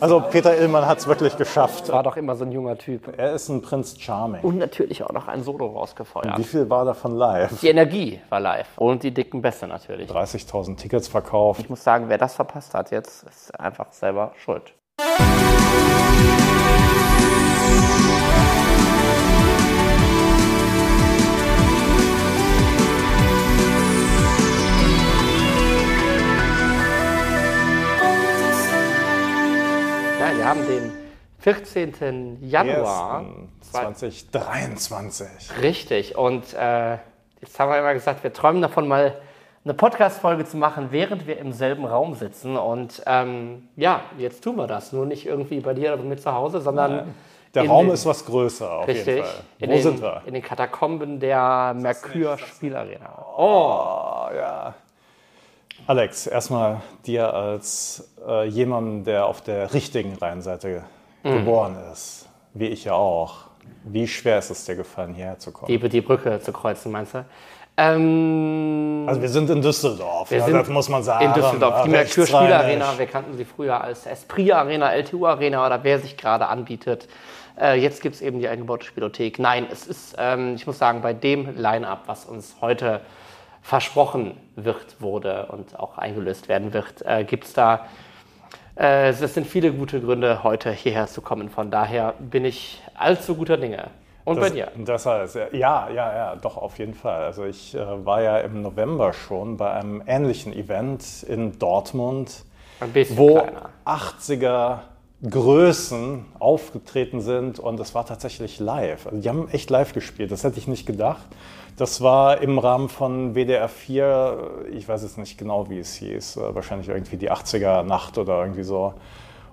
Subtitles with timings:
[0.00, 1.90] Also Peter Illmann hat es wirklich geschafft.
[1.90, 3.12] War doch immer so ein junger Typ.
[3.18, 4.40] Er ist ein Prinz Charming.
[4.40, 6.38] Und natürlich auch noch ein Solo rausgefeuert.
[6.38, 7.60] Wie viel war davon live?
[7.60, 8.68] Die Energie war live.
[8.76, 10.10] Und die dicken Bässe natürlich.
[10.10, 11.60] 30.000 Tickets verkauft.
[11.60, 14.72] Ich muss sagen, wer das verpasst hat jetzt, ist einfach selber schuld.
[14.98, 17.09] Ja,
[30.50, 30.92] haben den
[31.38, 32.38] 14.
[32.42, 33.24] Januar.
[33.70, 35.28] 2023.
[35.62, 36.18] Richtig.
[36.18, 36.94] Und äh,
[37.40, 39.14] jetzt haben wir immer gesagt, wir träumen davon, mal
[39.64, 42.56] eine Podcast-Folge zu machen, während wir im selben Raum sitzen.
[42.56, 44.92] Und ähm, ja, jetzt tun wir das.
[44.92, 47.14] Nur nicht irgendwie bei dir oder bei mir zu Hause, sondern.
[47.54, 49.06] Der in Raum den- ist was größer auf Richtig.
[49.06, 49.34] jeden Fall.
[49.58, 50.22] In Wo den, sind wir?
[50.26, 53.24] In den Katakomben der Merkur Spielarena.
[53.36, 54.74] Oh, ja.
[55.86, 60.84] Alex, erstmal dir als äh, jemand, der auf der richtigen Rheinseite
[61.22, 61.32] Mhm.
[61.34, 63.34] geboren ist, wie ich ja auch.
[63.84, 65.66] Wie schwer ist es dir gefallen, hierher zu kommen?
[65.66, 67.24] Die, die Brücke zu kreuzen, meinst du?
[67.76, 71.26] Ähm, Also wir sind in Düsseldorf, wir ja, sind das muss man sagen.
[71.26, 71.82] in Düsseldorf.
[71.82, 72.28] Die Ja, Merkur rechtsrheinisch.
[72.54, 77.06] Spielarena, wir kannten sie früher als Esprit Arena, LTU Arena oder wer sich gerade anbietet.
[77.60, 79.38] Äh, jetzt gibt es eben die eingebaute Spielothek.
[79.38, 83.02] Nein, es ist, ähm, ich muss sagen, bei dem Line-Up, was uns heute
[83.70, 87.86] versprochen wird, wurde und auch eingelöst werden wird, äh, gibt es da,
[88.76, 91.48] äh, es sind viele gute Gründe, heute hierher zu kommen.
[91.50, 93.90] Von daher bin ich allzu guter Dinge.
[94.24, 94.72] Und bei Das, dir?
[94.74, 97.22] das heißt, ja, ja, ja, doch, auf jeden Fall.
[97.22, 102.44] Also ich äh, war ja im November schon bei einem ähnlichen Event in Dortmund,
[102.80, 103.70] Ein wo kleiner.
[103.86, 104.78] 80er
[105.28, 109.06] Größen aufgetreten sind und es war tatsächlich live.
[109.06, 111.26] Also die haben echt live gespielt, das hätte ich nicht gedacht.
[111.76, 116.36] Das war im Rahmen von WDR 4, ich weiß jetzt nicht genau, wie es hieß,
[116.36, 118.94] äh, wahrscheinlich irgendwie die 80er Nacht oder irgendwie so.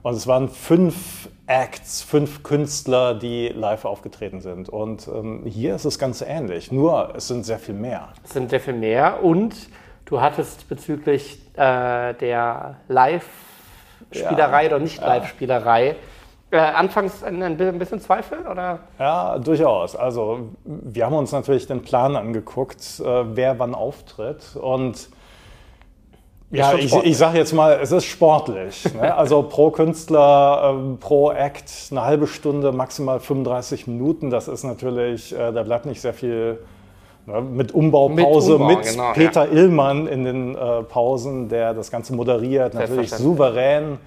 [0.04, 4.70] Und es waren fünf Acts, fünf Künstler, die live aufgetreten sind.
[4.70, 8.10] Und ähm, hier ist es ganz ähnlich, nur es sind sehr viel mehr.
[8.24, 9.56] Es sind sehr viel mehr und
[10.06, 12.78] du hattest bezüglich äh, der
[14.12, 15.96] Live-Spielerei oder nicht Live-Spielerei
[16.52, 18.80] äh, anfangs ein, bisschen Zweifel oder?
[19.00, 19.96] Ja, durchaus.
[19.96, 24.56] Also wir haben uns natürlich den Plan angeguckt, äh, wer wann auftritt.
[24.56, 25.10] Und
[26.50, 28.86] ja, ich, ich sage jetzt mal, es ist sportlich.
[28.94, 29.14] Ne?
[29.18, 34.30] Also pro Künstler, ähm, pro Act eine halbe Stunde, maximal 35 Minuten.
[34.30, 36.60] Das ist natürlich, äh, da bleibt nicht sehr viel
[37.28, 37.42] ne?
[37.42, 42.16] mit Umbaupause, Mit mit, Umbau, genau, Peter Illmann in den äh, Pausen, der das Ganze
[42.16, 44.00] moderiert, natürlich souverän.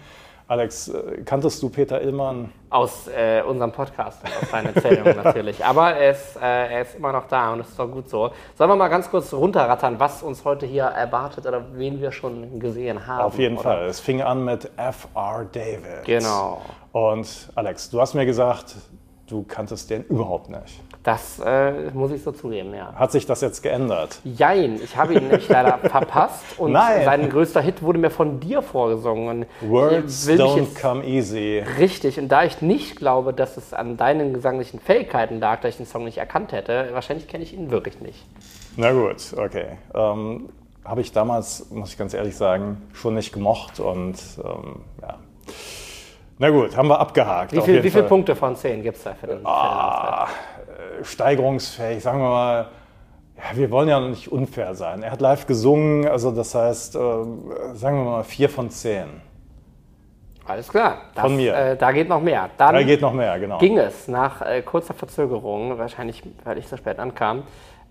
[0.50, 2.50] Alex, äh, kanntest du Peter Illmann?
[2.70, 5.64] Aus äh, unserem Podcast, aus seinen Erzählungen natürlich.
[5.64, 8.32] Aber er ist, äh, er ist immer noch da und das ist doch gut so.
[8.58, 12.58] Sollen wir mal ganz kurz runterrattern, was uns heute hier erwartet oder wen wir schon
[12.58, 13.26] gesehen haben?
[13.26, 13.62] Auf jeden oder?
[13.62, 13.86] Fall.
[13.86, 15.46] Es fing an mit F.R.
[15.52, 16.04] David.
[16.04, 16.62] Genau.
[16.90, 18.74] Und Alex, du hast mir gesagt,
[19.28, 20.82] du kanntest den überhaupt nicht.
[21.02, 22.92] Das äh, muss ich so zugeben, ja.
[22.94, 24.20] Hat sich das jetzt geändert?
[24.22, 27.06] Jein, ich habe ihn nämlich leider verpasst und Nein.
[27.06, 29.46] sein größter Hit wurde mir von dir vorgesungen.
[29.62, 31.64] Words don't come easy.
[31.78, 35.78] Richtig, und da ich nicht glaube, dass es an deinen gesanglichen Fähigkeiten lag, da ich
[35.78, 38.22] den Song nicht erkannt hätte, wahrscheinlich kenne ich ihn wirklich nicht.
[38.76, 39.78] Na gut, okay.
[39.94, 40.50] Ähm,
[40.84, 45.18] Habe ich damals, muss ich ganz ehrlich sagen, schon nicht gemocht und ähm, ja.
[46.38, 47.52] Na gut, haben wir abgehakt.
[47.52, 48.04] Wie, viel, wie viele.
[48.04, 50.26] Punkte von 10 gibt es da für den, für den Ah,
[51.02, 52.68] steigerungsfähig, sagen wir mal.
[53.36, 55.02] Ja, wir wollen ja nicht unfair sein.
[55.02, 59.22] Er hat live gesungen, also das heißt, äh, sagen wir mal vier von zehn.
[60.44, 61.02] Alles klar.
[61.14, 61.54] Das, Von mir.
[61.54, 62.50] Äh, da geht noch mehr.
[62.56, 63.58] Dann Da geht noch mehr, genau.
[63.58, 67.44] ging es nach äh, kurzer Verzögerung, wahrscheinlich weil ich so spät ankam,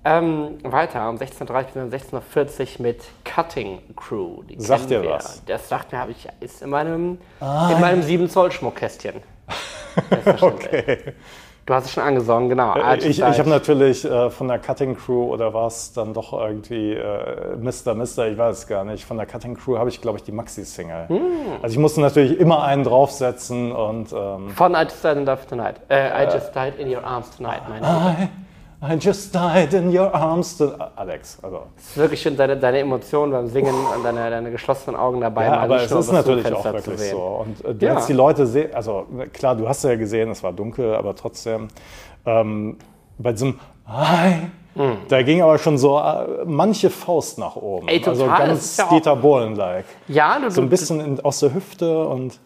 [0.04, 4.44] ähm, weiter um 16.30 bis 16.40 Uhr mit Cutting Crew.
[4.44, 5.44] Die Sagt dir was?
[5.46, 9.16] Das sagt mir, habe ich, ist in meinem, in meinem 7 Zoll Schmuckkästchen.
[10.40, 11.14] Okay.
[11.70, 12.72] Du hast es schon angesungen, genau.
[12.72, 13.38] Alt Ich, ich Style.
[13.38, 17.94] habe natürlich äh, von der Cutting Crew oder war es dann doch irgendwie äh, Mr.
[17.94, 19.06] Mister, ich weiß es gar nicht.
[19.06, 21.10] Von der Cutting Crew habe ich, glaube ich, die Maxi-Single.
[21.10, 21.20] Hm.
[21.62, 25.46] Also ich musste natürlich immer einen draufsetzen und ähm, Von I Just Died in Love
[25.48, 25.76] Tonight.
[25.90, 27.86] Äh, I Just Died in Your Arms Tonight, meine
[28.24, 28.30] ich.
[28.82, 30.58] I, just died in your arms.
[30.58, 31.64] to- Alex, also.
[31.78, 35.46] Es ist wirklich schön, deine, deine Emotionen beim Singen und deine, deine geschlossenen Augen dabei.
[35.46, 37.18] Ja, aber es nur ist natürlich auch wirklich so.
[37.46, 37.92] Und äh, Ja.
[37.92, 41.68] hättest die Leute sehen, also klar, du hast ja gesehen, es war dunkel, aber trotzdem,
[42.26, 42.78] ähm,
[43.18, 44.34] bei diesem Hi,
[45.10, 47.88] da ging aber schon so äh, manche Faust nach oben.
[47.90, 49.86] Ey, total, also ganz Dieter Bohlen-like.
[50.08, 52.40] Ja, du, So ein bisschen in, aus der Hüfte und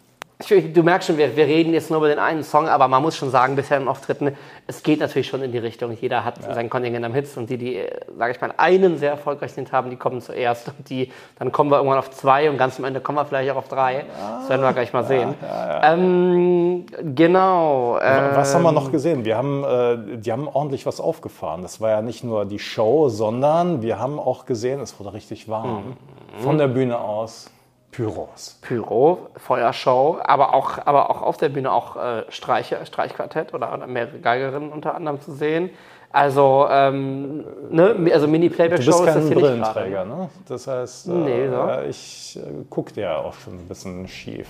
[0.50, 3.02] ich, du merkst schon, wir, wir reden jetzt nur über den einen Song, aber man
[3.02, 4.36] muss schon sagen, bisher in Auftritten,
[4.66, 5.96] es geht natürlich schon in die Richtung.
[6.00, 7.82] Jeder hat sein Kontingent am Hits und die, die,
[8.16, 10.68] sage ich mal, einen sehr erfolgreichen Hit haben, die kommen zuerst.
[10.68, 13.50] Und die, dann kommen wir irgendwann auf zwei und ganz am Ende kommen wir vielleicht
[13.50, 14.04] auch auf drei.
[14.40, 15.34] Das werden wir gleich mal sehen.
[15.82, 17.98] Ähm, genau.
[18.00, 19.24] Was haben wir noch ähm, gesehen?
[19.24, 21.62] Wir haben, äh, die haben ordentlich was aufgefahren.
[21.62, 25.48] Das war ja nicht nur die Show, sondern wir haben auch gesehen, es wurde richtig
[25.48, 25.96] warm.
[26.40, 27.50] Von der Bühne aus
[27.94, 28.58] Pyros.
[28.62, 33.86] Pyro, Feuershow, aber auch, aber auch auf der Bühne auch äh, Streicher, Streichquartett oder, oder
[33.86, 35.70] mehrere Geigerinnen unter anderem zu sehen.
[36.10, 39.34] Also, ähm, ne, also Mini-Playback-Show ist das kein hier.
[39.36, 40.28] Brillenträger, ne?
[40.46, 41.54] Das heißt, äh, Nee, so.
[41.54, 44.48] ja, ich äh, gucke dir auch schon ein bisschen schief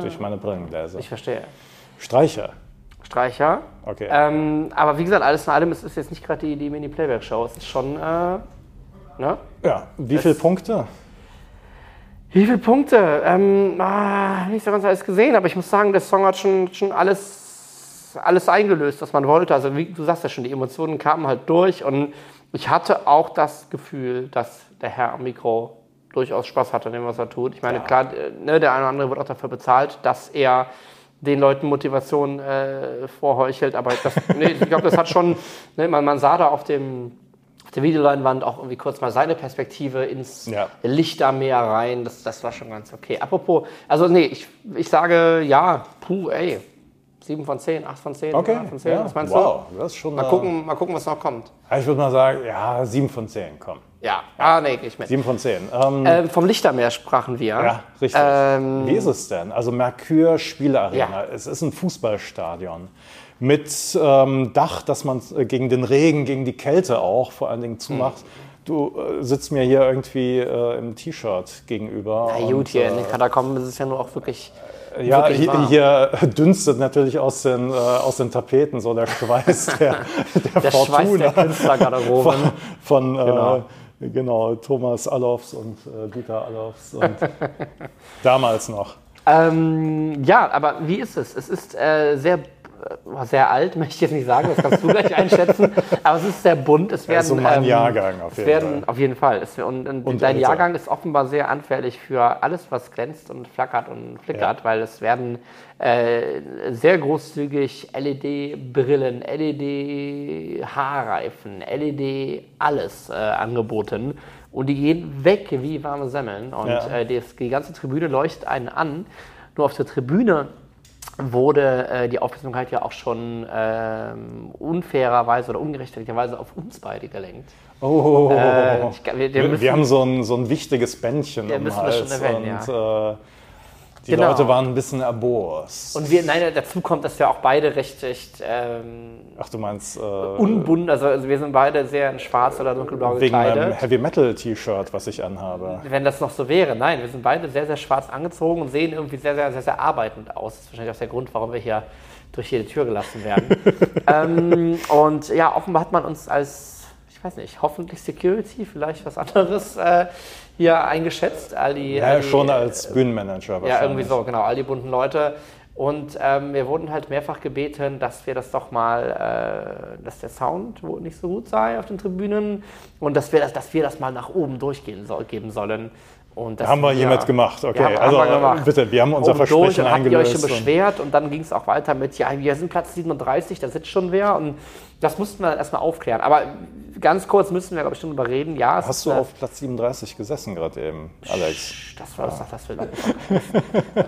[0.00, 0.96] durch meine Brillengläser.
[0.96, 1.00] Ah.
[1.00, 1.42] Ich verstehe.
[1.98, 2.50] Streicher.
[3.02, 3.60] Streicher.
[3.84, 4.08] Okay.
[4.10, 7.44] Ähm, aber wie gesagt, alles in allem, es ist jetzt nicht gerade die, die Mini-Playback-Show.
[7.46, 8.00] Es ist schon, äh,
[9.18, 9.38] ne?
[9.62, 10.86] Ja, wie viele Punkte?
[12.32, 13.22] Wie viele Punkte?
[13.24, 16.72] Ähm, ah, nicht so ganz alles gesehen, aber ich muss sagen, der Song hat schon,
[16.74, 19.54] schon alles, alles eingelöst, was man wollte.
[19.54, 22.12] Also wie du sagst ja schon, die Emotionen kamen halt durch und
[22.52, 25.78] ich hatte auch das Gefühl, dass der Herr am Mikro
[26.12, 27.54] durchaus Spaß hat an dem, was er tut.
[27.54, 30.66] Ich meine, klar, äh, ne, der eine oder andere wird auch dafür bezahlt, dass er
[31.20, 35.36] den Leuten Motivation äh, vorheuchelt, aber das, nee, ich glaube, das hat schon,
[35.76, 37.12] ne, man, man sah da auf dem
[37.66, 40.68] auf der Videoleinwand auch irgendwie kurz mal seine Perspektive ins Ja.
[40.82, 42.04] Lichtermeer rein.
[42.04, 43.18] Das, das war schon ganz okay.
[43.20, 44.46] Apropos, also nee, ich,
[44.76, 46.60] ich sage ja, puh, ey.
[47.24, 48.54] 7 von 10, 8 von 10, Okay.
[48.54, 49.04] 8 von 10, ja.
[49.04, 50.12] was meinst wow, das ist schon.
[50.12, 50.22] du?
[50.22, 51.50] Mal äh, gucken, mal gucken, was noch kommt.
[51.76, 53.78] Ich würde mal sagen, ja, 7 von 10, komm.
[54.00, 55.08] Ja, ah, nee, ich mit.
[55.08, 55.68] 7 von 10.
[55.72, 57.46] Ähm, Ähm, vom Lichtermeer sprachen wir.
[57.46, 58.20] ja, richtig.
[58.24, 59.50] Ähm, Wie ist es denn?
[59.50, 61.24] Also Merkur Spielarena, Ja.
[61.24, 62.86] es ist ein Fußballstadion
[63.38, 67.60] mit ähm, Dach, dass man äh, gegen den Regen, gegen die Kälte auch vor allen
[67.60, 68.18] Dingen zumacht.
[68.18, 68.24] Hm.
[68.64, 72.34] Du äh, sitzt mir hier irgendwie äh, im T-Shirt gegenüber.
[72.36, 74.52] und, gut, hier in äh, den Katakomben ist es ja nur auch wirklich.
[75.02, 79.66] Ja, wirklich hier, hier dünstet natürlich aus den, äh, aus den Tapeten so der Schweiß
[79.78, 79.96] der,
[80.54, 81.18] der, Der Schweiß Fortuna.
[81.18, 82.32] der Künstlergarderoben.
[82.32, 82.52] von,
[82.82, 83.56] von Genau.
[84.00, 87.14] äh, genau, Thomas Allofs und äh, Dieter Allofs und
[88.22, 88.96] damals noch.
[89.26, 91.34] Ähm, ja, aber wie ist es?
[91.36, 92.38] Es ist äh, sehr,
[92.90, 95.72] äh, sehr alt, möchte ich jetzt nicht sagen, das kannst du gleich einschätzen.
[96.02, 96.92] Aber es ist sehr bunt.
[96.92, 98.82] Es werden, so mein Jahrgang auf es jeden werden, Fall.
[98.86, 99.38] Auf jeden Fall.
[99.42, 100.38] Es, und, und, Und dein.
[100.38, 105.00] Jahrgang ist offenbar sehr anfällig für alles, was glänzt und flackert und flickert, weil es
[105.00, 105.38] werden
[105.78, 106.40] äh,
[106.70, 109.20] sehr großzügig LED-Brillen,
[110.26, 114.16] LED-Haarreifen, LED alles äh, angeboten.
[114.52, 116.54] Und die gehen weg wie warme Semmeln.
[116.54, 116.86] Und Ja.
[116.88, 119.06] äh, das, die ganze Tribüne leuchtet einen an.
[119.56, 120.48] Nur auf der Tribüne
[121.18, 127.50] wurde äh, die Aufmerksamkeit ja auch schon ähm, unfairerweise oder ungerechterweise auf uns beide gelenkt.
[127.80, 131.56] Oh, Äh, ich, wir, wir müssen, wir haben so ein, so ein wichtiges Bändchen Wir
[131.56, 133.16] am müssen das Hals schon erwähnen, und äh,
[134.06, 134.28] die Genau.
[134.28, 135.96] Leute waren ein bisschen erbost.
[135.96, 139.96] und wir, nein, dazu kommt, dass wir auch beide recht, recht ähm, Ach, du meinst
[139.96, 143.82] äh, unbunden, also, also wir sind beide sehr in schwarz oder dunkelblau wegen meinem gekleidet.
[143.82, 145.80] Heavy Metal T-Shirt, was ich anhabe.
[145.88, 148.92] Wenn das noch so wäre, nein, wir sind beide sehr, sehr schwarz angezogen und sehen
[148.92, 150.54] irgendwie sehr, sehr, sehr, sehr arbeitend aus.
[150.54, 151.82] Das ist wahrscheinlich auch der Grund, warum wir hier
[152.32, 153.56] durch jede Tür gelassen werden.
[154.06, 156.75] ähm, und ja, offenbar hat man uns als,
[157.16, 160.06] ich weiß nicht, hoffentlich Security, vielleicht was anderes äh,
[160.58, 161.54] hier eingeschätzt.
[161.54, 163.74] All die, all Ja, die, schon als Bühnenmanager wahrscheinlich.
[163.74, 165.36] ja, irgendwie so, genau, all die bunten Leute.
[165.74, 170.30] Und ähm, wir wurden halt mehrfach gebeten, dass wir das doch mal, äh, dass der
[170.30, 172.64] Sound wohl nicht so gut sei auf den Tribünen
[172.98, 175.90] und dass wir das, dass wir das mal nach oben durchgehen soll, geben sollen.
[176.36, 177.78] Und das, Haben wir hiermit gemacht, okay.
[177.80, 178.64] Ja, haben, also haben wir gemacht.
[178.66, 180.32] bitte, wir haben unser Oben durch Versprechen und habt ihr euch eingelöst.
[180.42, 183.68] schon beschwert und dann ging es auch weiter mit, ja, wir sind Platz 37, da
[183.70, 184.58] sitzt schon wer und
[185.00, 186.20] das mussten wir erstmal aufklären.
[186.20, 186.42] Aber
[187.00, 188.56] ganz kurz müssen wir, glaube ich, schon drüber reden.
[188.56, 191.74] Ja, Hast du eine- auf Platz 37 gesessen gerade eben, Alex?
[191.98, 192.78] das war das, das will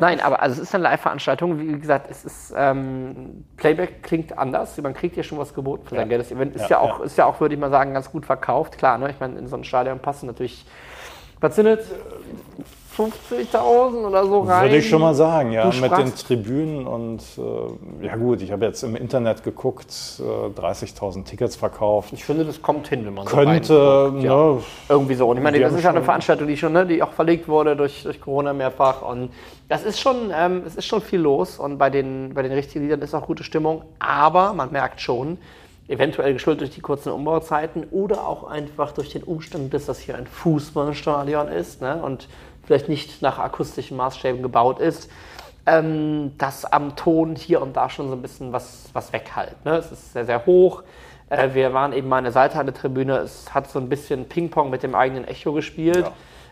[0.00, 1.58] Nein, aber also es ist eine Live-Veranstaltung.
[1.58, 4.76] Wie gesagt, es ist ähm, Playback klingt anders.
[4.82, 6.20] Man kriegt hier schon was geboten für sein Geld.
[6.20, 7.04] Das Event ist ja, Ja, auch, ja.
[7.06, 8.76] ist ja auch, würde ich mal sagen, ganz gut verkauft.
[8.76, 9.11] Klar, ne?
[9.11, 10.66] Ich meine, in so ein Stadion passen natürlich.
[11.40, 11.87] Was sind es?
[12.99, 14.64] 50.000 oder so rein?
[14.64, 18.64] Würde ich schon mal sagen, ja, mit den Tribünen und äh, ja gut, ich habe
[18.64, 19.87] jetzt im Internet geguckt,
[20.18, 22.12] äh, 30.000 Tickets verkauft.
[22.12, 24.52] Ich finde, das kommt hin, wenn man so Könnte, reinguckt, ja.
[24.52, 25.28] ne, Irgendwie so.
[25.28, 27.76] Und ich meine, das ist ja eine Veranstaltung, die schon, ne, die auch verlegt wurde
[27.76, 29.02] durch, durch Corona mehrfach.
[29.02, 29.30] Und
[29.68, 31.61] das ist schon, ähm, es ist schon viel los.
[31.61, 33.83] Und bei den, bei den richtigen Liedern ist auch gute Stimmung.
[34.00, 35.38] Aber man merkt schon,
[35.88, 40.16] eventuell geschuldet durch die kurzen Umbauzeiten oder auch einfach durch den Umstand, dass das hier
[40.16, 42.28] ein Fußballstadion ist ne, und
[42.64, 45.11] vielleicht nicht nach akustischen Maßstäben gebaut ist,
[45.66, 49.64] ähm, dass am Ton hier und da schon so ein bisschen was, was weghallt.
[49.64, 49.76] Ne?
[49.76, 50.83] Es ist sehr, sehr hoch.
[51.30, 53.18] Äh, wir waren eben mal an der Seite an der Tribüne.
[53.18, 56.11] Es hat so ein bisschen Ping-Pong mit dem eigenen Echo gespielt.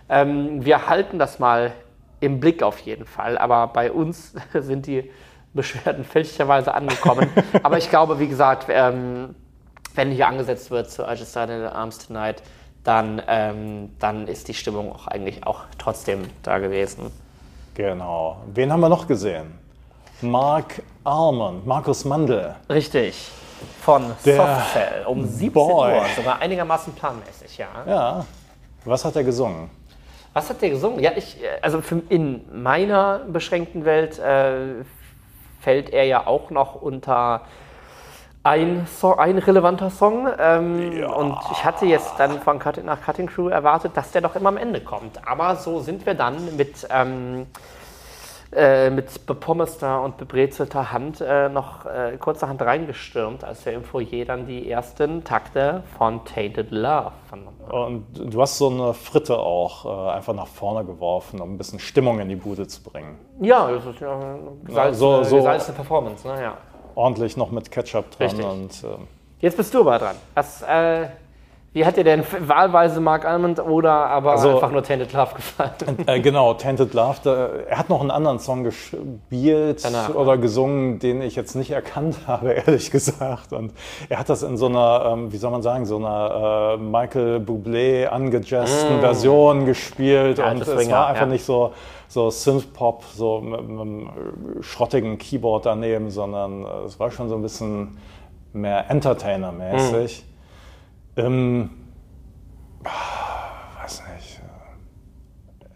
[0.09, 1.73] Ähm, wir halten das mal
[2.21, 3.37] im Blick auf jeden Fall.
[3.38, 5.11] Aber bei uns sind die
[5.57, 7.31] Beschwerden fälschlicherweise angekommen.
[7.63, 9.35] Aber ich glaube, wie gesagt, ähm,
[9.95, 12.43] wenn hier angesetzt wird zu I Just Died in the Arms Tonight,
[12.85, 17.11] dann, ähm, dann ist die Stimmung auch eigentlich auch trotzdem da gewesen.
[17.75, 18.43] Genau.
[18.55, 19.59] Wen haben wir noch gesehen?
[20.23, 22.55] Mark Almond, Markus Mandel.
[22.71, 23.31] Richtig.
[23.83, 25.95] Von Der Softcell um 17 Boy.
[25.95, 27.69] Uhr, sogar einigermaßen planmäßig, ja.
[27.87, 28.27] Ja.
[28.85, 29.69] Was hat er gesungen?
[30.33, 31.01] Was hat der gesungen?
[31.01, 34.85] Ja, ich, äh, also für, in meiner beschränkten Welt äh,
[35.66, 37.40] fällt er ja auch noch unter
[38.44, 40.28] ein, so ein relevanter Song.
[40.38, 44.37] Ähm, Und ich hatte jetzt dann von Cutting, nach Cutting Crew erwartet, dass der doch
[44.37, 45.26] immer am Ende kommt.
[45.26, 47.49] Aber so sind wir dann mit, ähm,
[48.57, 54.25] äh, mit bepommester und bebrezelter Hand äh, noch äh, kurzerhand reingestürmt, als wir im Foyer
[54.25, 58.05] dann die ersten Takte von Tainted Love vernommen haben.
[58.17, 61.79] Und du hast so eine Fritte auch äh, einfach nach vorne geworfen, um ein bisschen
[61.79, 63.19] Stimmung in die Bude zu bringen.
[63.41, 66.27] Ja, das ist ja eine gesalzene, so- so- gesalzene Performance.
[66.27, 66.43] Ne?
[66.43, 66.57] Ja.
[66.95, 68.45] Ordentlich noch mit Ketchup dran Richtig.
[68.47, 69.07] und ähm,
[69.39, 70.17] Jetzt bist du aber dran.
[70.35, 71.09] Was, äh,
[71.76, 75.73] wie hat dir denn wahlweise Mark Almond oder aber Also- einfach nur Tainted Love gefallen?
[76.06, 77.18] Äh, genau, Tainted Love.
[77.23, 81.71] Da, er hat noch einen anderen Song gespielt Danach, oder gesungen, den ich jetzt nicht
[81.71, 83.52] erkannt habe, ehrlich gesagt.
[83.52, 83.75] Und
[84.09, 87.40] er hat das in so einer, ähm, wie soll man sagen, so einer äh, Michael
[87.40, 90.38] Bublé angejazzten Version gespielt.
[90.38, 90.40] Mm.
[90.40, 91.26] Ja, und es Swinger, war einfach ja.
[91.26, 91.75] nicht so,
[92.09, 94.11] so Synth-Pop, so mit, mit einem
[94.62, 97.99] schrottigen Keyboard daneben, sondern äh, es war schon so ein bisschen
[98.54, 100.25] mehr Entertainer-mäßig.
[100.26, 100.36] Mm.
[101.16, 101.70] Ähm,
[102.85, 104.40] ah, weiß nicht.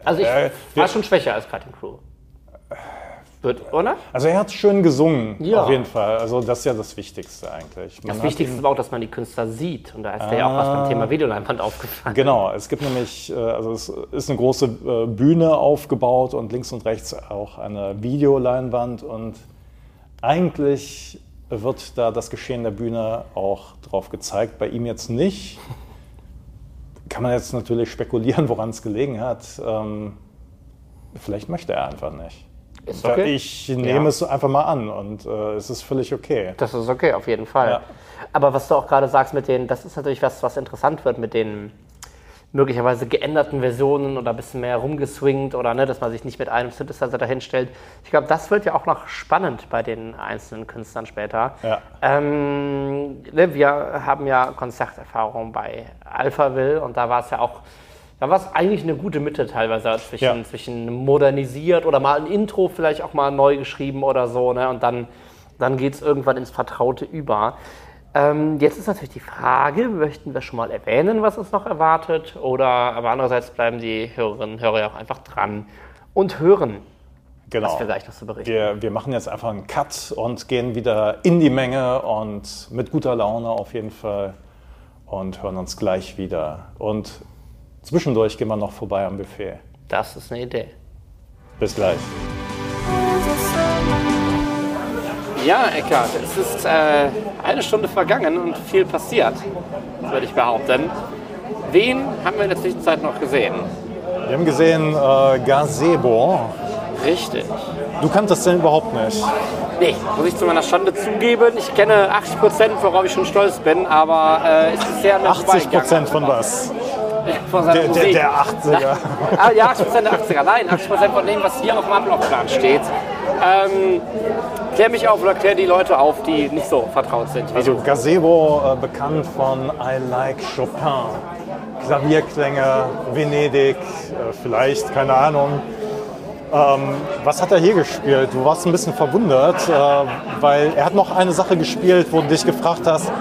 [0.03, 1.95] Also ich Äh, war schon schwächer als Cutting Crew.
[3.43, 3.95] Wird, oder?
[4.13, 5.63] Also er hat schön gesungen, Ja.
[5.63, 6.17] auf jeden Fall.
[6.19, 8.03] Also das ist ja das Wichtigste eigentlich.
[8.03, 9.95] Man Das Wichtigste ist aber auch, dass man die Künstler sieht.
[9.95, 12.13] Und da ist dir ja auch was beim Thema Videoleinwand aufgefallen.
[12.13, 16.71] Genau, es gibt nämlich, äh, also es ist eine große äh, Bühne aufgebaut und links
[16.71, 19.37] und rechts auch eine Videoleinwand und
[20.21, 21.19] eigentlich
[21.51, 25.59] wird da das Geschehen der Bühne auch drauf gezeigt, bei ihm jetzt nicht.
[27.09, 29.61] Kann man jetzt natürlich spekulieren, woran es gelegen hat.
[29.65, 30.17] Ähm,
[31.15, 32.47] vielleicht möchte er einfach nicht.
[32.85, 33.35] Ist okay.
[33.35, 34.07] Ich nehme Ja.
[34.07, 36.53] es einfach mal an und äh, es ist völlig okay.
[36.57, 37.69] Das ist okay, auf jeden Fall.
[37.69, 37.81] Ja.
[38.33, 41.17] Aber was du auch gerade sagst mit den, das ist natürlich was, was interessant wird
[41.17, 41.71] mit den
[42.53, 46.49] möglicherweise geänderten Versionen oder ein bisschen mehr rumgeswingt oder ne, dass man sich nicht mit
[46.49, 47.69] einem Synthesizer dahinstellt.
[48.03, 51.55] Ich glaube, das wird ja auch noch spannend bei den einzelnen Künstlern später.
[51.63, 51.79] Ja.
[52.01, 57.61] Ähm, ne, wir haben ja Konzerterfahrung bei Alphaville und da war es ja auch,
[58.19, 60.43] da war es eigentlich eine gute Mitte teilweise zwischen, Ja.
[60.43, 64.51] zwischen modernisiert oder mal ein Intro vielleicht auch mal neu geschrieben oder so.
[64.51, 64.67] Ne?
[64.67, 65.07] Und dann,
[65.57, 67.57] dann geht es irgendwann ins Vertraute über.
[68.13, 72.35] Ähm, jetzt ist natürlich die Frage, möchten wir schon mal erwähnen, was uns noch erwartet?
[72.41, 75.65] Oder aber andererseits bleiben die Hörerinnen und Hörer ja auch einfach dran
[76.13, 76.77] und hören,
[77.49, 77.67] Genau.
[77.67, 78.51] was wir gleich noch so berichten.
[78.51, 82.91] Wir, wir machen jetzt einfach einen Cut und gehen wieder in die Menge und mit
[82.91, 84.33] guter Laune auf jeden Fall
[85.05, 86.71] und hören uns gleich wieder.
[86.79, 87.11] Und
[87.81, 89.59] zwischendurch gehen wir noch vorbei am Buffet.
[89.89, 90.67] Das ist eine Idee.
[91.59, 91.99] Bis gleich.
[95.45, 96.69] Ja, Eckart, es ist äh,
[97.43, 99.33] eine Stunde vergangen und viel passiert,
[100.01, 100.89] würde ich behaupten.
[101.71, 103.55] Wen haben wir in der Zwischenzeit noch gesehen?
[104.27, 106.41] Wir haben gesehen äh, Gazebo.
[107.03, 107.45] Richtig.
[108.01, 109.23] Du kanntest den überhaupt nicht.
[109.79, 111.57] Nee, muss ich zu meiner Schande zugeben.
[111.57, 115.29] Ich kenne 80 Prozent, worauf ich schon stolz bin, aber äh, es ist an mir
[115.29, 116.71] 80 Prozent von was?
[117.51, 118.97] Von Der, der, der 80er.
[119.37, 120.43] Ah, ja, 80 Prozent der 80er.
[120.43, 122.81] Nein, 80 Prozent von dem, was hier auf dem Ablaufplan steht.
[123.43, 124.01] Ähm,
[124.75, 127.45] klär mich auf oder klär die Leute auf, die nicht so vertraut sind.
[127.55, 127.83] Also du.
[127.83, 131.09] Gazebo, äh, bekannt von I Like Chopin.
[131.85, 135.61] Klavierklänge, Venedig, äh, vielleicht, keine Ahnung.
[136.53, 138.29] Ähm, was hat er hier gespielt?
[138.33, 139.71] Du warst ein bisschen verwundert, äh,
[140.41, 143.11] weil er hat noch eine Sache gespielt, wo du dich gefragt hast,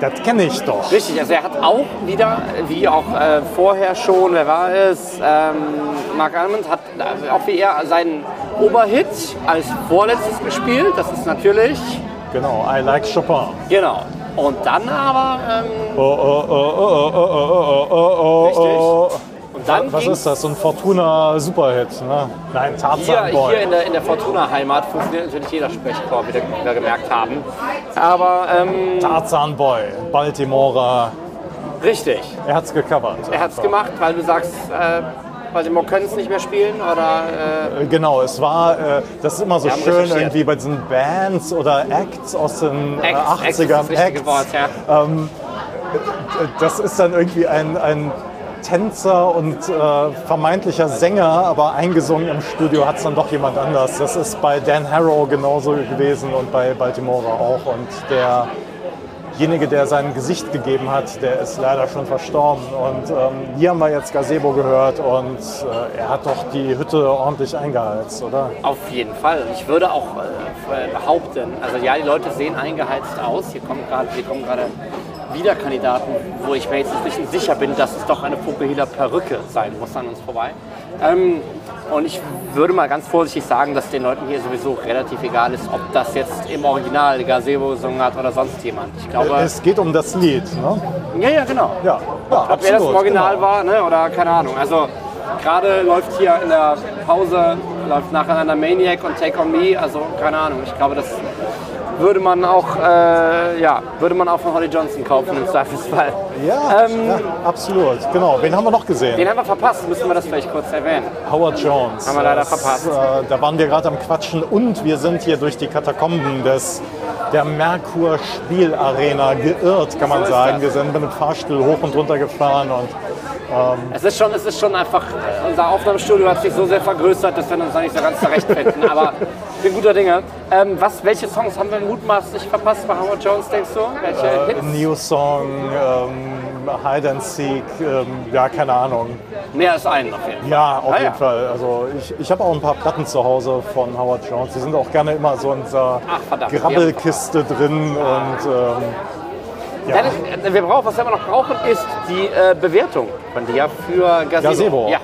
[0.00, 0.90] das kenne ich doch.
[0.92, 5.18] Richtig, also er hat auch wieder, wie auch äh, vorher schon, wer war es?
[5.22, 5.56] Ähm,
[6.16, 8.24] Mark Almond hat äh, auch wie er seinen
[8.60, 9.06] Oberhit
[9.46, 10.92] als vorletztes gespielt.
[10.96, 11.78] Das ist natürlich,
[12.32, 13.48] Genau, I Like Chopin.
[13.68, 14.02] genau.
[14.36, 19.10] Und dann aber, ähm, Oh, oh, oh, oh, oh, oh, oh, oh, oh, oh.
[19.14, 19.27] und
[19.68, 20.40] dann Was ist das?
[20.40, 22.28] So ein Fortuna Superhit, ne?
[22.52, 23.54] Nein, hier, Tarzan Boy.
[23.54, 27.44] hier in der, in der Fortuna-Heimat funktioniert natürlich jeder Sprechchor, wie wir, gemerkt haben.
[27.94, 29.80] Aber ähm, Tarzan Boy,
[30.12, 31.12] Baltimorer.
[31.82, 33.18] richtig, Er hat's gecovert.
[33.30, 33.62] er hat es einfach.
[33.62, 35.02] gemacht, weil du sagst, äh,
[35.52, 37.22] Baltimore können es nicht mehr spielen oder
[37.78, 41.52] äh, Äh, Genau, es war, äh, das ist immer so schön irgendwie bei diesen Bands
[41.54, 43.76] oder Acts aus den äh, Acts, Acts ist 80ern.
[43.78, 44.68] das richtige Wort, ja.
[46.60, 48.12] Das ist dann irgendwie ein, ein
[48.62, 53.98] Tänzer und äh, vermeintlicher Sänger, aber eingesungen im Studio hat es dann doch jemand anders.
[53.98, 57.60] Das ist bei Dan Harrow genauso gewesen und bei Baltimore auch.
[57.66, 57.88] Und
[59.38, 62.62] derjenige, der sein Gesicht gegeben hat, der ist leider schon verstorben.
[62.72, 67.10] Und ähm, hier haben wir jetzt Gazebo gehört und äh, er hat doch die Hütte
[67.10, 68.50] ordentlich eingeheizt, oder?
[68.62, 69.42] Auf jeden Fall.
[69.54, 73.52] Ich würde auch äh, behaupten, also ja, die Leute sehen eingeheizt aus.
[73.52, 74.08] Hier kommen gerade
[75.38, 76.10] wieder Kandidaten,
[76.44, 79.94] wo ich mir jetzt nicht sicher bin, dass es doch eine Fukuhila Perücke sein muss
[79.96, 80.50] an uns vorbei.
[81.02, 81.40] Ähm,
[81.90, 82.20] und ich
[82.54, 86.14] würde mal ganz vorsichtig sagen, dass den Leuten hier sowieso relativ egal ist, ob das
[86.14, 88.90] jetzt im Original Gazebo gesungen hat oder sonst jemand.
[88.98, 90.80] Ich glaube, es geht um das Lied, ne?
[91.18, 91.70] Ja, ja, genau.
[91.82, 91.98] Ja,
[92.30, 93.46] ja ob er das im Original genau.
[93.46, 94.56] war ne, oder keine Ahnung.
[94.58, 94.88] Also
[95.42, 96.76] gerade läuft hier in der
[97.06, 97.56] Pause,
[97.88, 100.60] läuft nacheinander Maniac und Take On Me, also keine Ahnung.
[100.64, 101.06] Ich glaube, das
[101.98, 106.12] würde man auch, äh, ja, würde man auch von Holly Johnson kaufen im Zweifelsfall.
[106.46, 107.98] Ja, ähm, ja, absolut.
[108.12, 108.38] Genau.
[108.40, 109.16] Wen haben wir noch gesehen?
[109.16, 111.06] Den haben wir verpasst, müssen wir das vielleicht kurz erwähnen.
[111.30, 112.06] Howard Jones.
[112.06, 112.86] Haben wir leider das, verpasst.
[112.86, 116.82] Äh, da waren wir gerade am Quatschen und wir sind hier durch die Katakomben des
[117.32, 120.60] der Merkur Spielarena geirrt, kann man so sagen.
[120.60, 122.88] Wir sind mit dem Fahrstuhl hoch und runter gefahren und
[123.50, 126.80] ähm es, ist schon, es ist schon einfach, äh, unser Aufnahmestudio hat sich so sehr
[126.80, 128.88] vergrößert, dass wir uns da nicht so ganz zurechtfinden.
[128.88, 129.12] Aber
[129.62, 130.22] bin guter Dinge.
[130.50, 133.80] Ähm, was, welche Songs haben wir mutmaßlich verpasst bei Howard Jones, denkst du?
[134.02, 134.62] Welche äh, Hits?
[134.62, 139.18] New Song, ähm, Hide and Seek, ähm, ja, keine Ahnung.
[139.52, 140.50] Mehr als einen auf jeden Fall.
[140.50, 141.12] Ja, auf ah, jeden ja.
[141.12, 141.46] Fall.
[141.48, 144.52] Also ich, ich habe auch ein paar Platten zu Hause von Howard Jones.
[144.54, 148.82] Die sind auch gerne immer so in dieser Ach, Grabbelkiste drin und ähm,
[149.88, 150.02] ja.
[150.02, 154.26] Dennis, wir brauchen, was wir immer noch brauchen, ist die äh, Bewertung von dir für
[154.26, 154.48] Gazebo.
[154.48, 154.88] Gazebo.
[154.90, 154.98] Ja.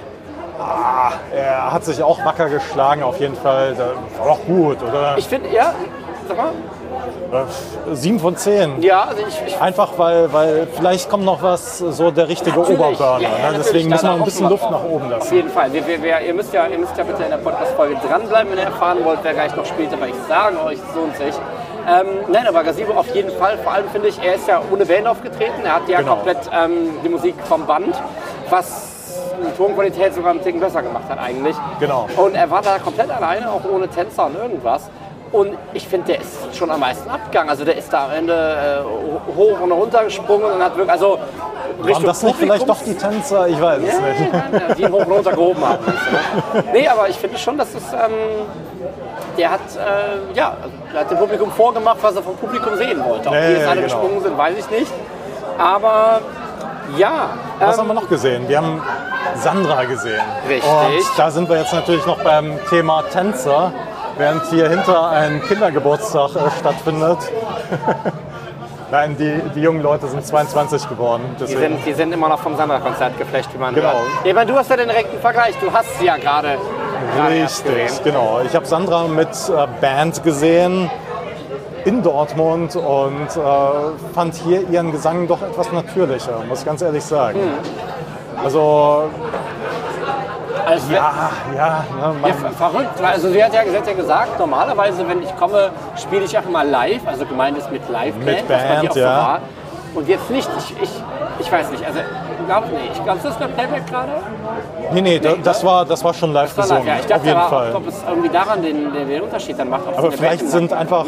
[0.59, 3.77] Ah, er hat sich auch wacker geschlagen, auf jeden Fall.
[4.19, 5.15] War doch gut, oder?
[5.17, 5.75] Ich finde, ja,
[6.29, 6.53] sag mal.
[7.33, 8.81] Äh, sieben von zehn.
[8.81, 13.19] Ja, also ich, ich Einfach weil, weil vielleicht kommt noch was, so der richtige Oberburner.
[13.21, 13.59] Ja, ja, ne?
[13.59, 15.23] Deswegen muss man ein bisschen Luft nach oben lassen.
[15.23, 15.73] Auf jeden Fall.
[15.73, 18.59] Wir, wir, wir, ihr, müsst ja, ihr müsst ja bitte in der Podcast-Folge dranbleiben, wenn
[18.59, 19.93] ihr erfahren wollt, wer gleich noch spielt.
[19.93, 21.35] Aber ich sage euch, es lohnt sich.
[21.87, 23.59] Ähm, nein, aber Gazebo auf jeden Fall.
[23.59, 25.65] Vor allem finde ich, er ist ja ohne Band aufgetreten.
[25.65, 26.15] Er hat ja genau.
[26.15, 27.95] komplett ähm, die Musik vom Band,
[28.49, 28.94] was
[29.43, 31.57] die Tonqualität sogar einen Ticken besser gemacht hat eigentlich.
[31.81, 32.09] Genau.
[32.17, 34.91] Und er war da komplett alleine, auch ohne Tänzer und irgendwas.
[35.33, 37.51] Und ich finde, der ist schon am meisten abgegangen.
[37.51, 41.19] Also der ist da am Ende äh, hoch und runter gesprungen und hat wirklich, also
[41.81, 43.49] Waren das nicht vielleicht doch die Tänzer?
[43.49, 44.33] Ich weiß es nicht.
[44.33, 45.85] Ja, die hoch und runter gehoben haben.
[46.73, 48.47] nee, aber ich finde schon, dass es, ähm,
[49.37, 50.57] der hat, äh, ja,
[50.93, 53.29] der hat dem Publikum vorgemacht, was er vom Publikum sehen wollte.
[53.29, 53.93] Ob nee, die jetzt alle genau.
[53.93, 54.93] gesprungen sind, weiß ich nicht.
[55.59, 56.21] Aber
[56.97, 57.31] ja.
[57.59, 58.49] Was ähm, haben wir noch gesehen?
[58.49, 58.81] Wir haben
[59.37, 60.23] Sandra gesehen.
[60.49, 60.71] Richtig.
[60.71, 63.73] Und da sind wir jetzt natürlich noch beim Thema Tänzer
[64.17, 67.19] während hier hinter ein Kindergeburtstag äh, stattfindet.
[68.91, 71.35] Nein, die, die jungen Leute sind 22 geworden.
[71.41, 73.93] Die sind, die sind immer noch vom Sandra-Konzert geflecht, wie man genau.
[73.93, 74.25] hört.
[74.25, 76.59] Ja, aber du hast ja den direkten Vergleich, du hast sie ja gerade.
[77.29, 78.41] Richtig, genau.
[78.47, 80.91] Ich habe Sandra mit äh, Band gesehen
[81.85, 87.05] in Dortmund und äh, fand hier ihren Gesang doch etwas natürlicher, muss ich ganz ehrlich
[87.05, 87.41] sagen.
[87.41, 87.94] Mhm.
[88.43, 89.11] Also
[90.67, 93.01] also ja, ja, ne, ja, verrückt.
[93.03, 96.45] Also sie hat, ja, sie hat ja gesagt, normalerweise, wenn ich komme, spiele ich auch
[96.47, 97.07] immer live.
[97.07, 98.93] Also gemeint ist mit Live-Band, mit Band, ja.
[98.93, 99.41] So war.
[99.95, 100.49] Und jetzt nicht.
[100.59, 100.91] Ich, ich,
[101.41, 101.85] ich weiß nicht.
[101.85, 102.01] Also
[102.47, 104.13] glaub, nee, ich glaube, ist das mit Playback gerade?
[104.93, 106.87] Nee, nee, nee das, war, das war schon live das gesungen.
[106.87, 107.01] Live, ja.
[107.01, 107.75] Ich dachte auf jeden aber, Fall.
[107.75, 109.83] ob es irgendwie daran den, den, den Unterschied dann macht.
[109.97, 111.07] Aber vielleicht sind einfach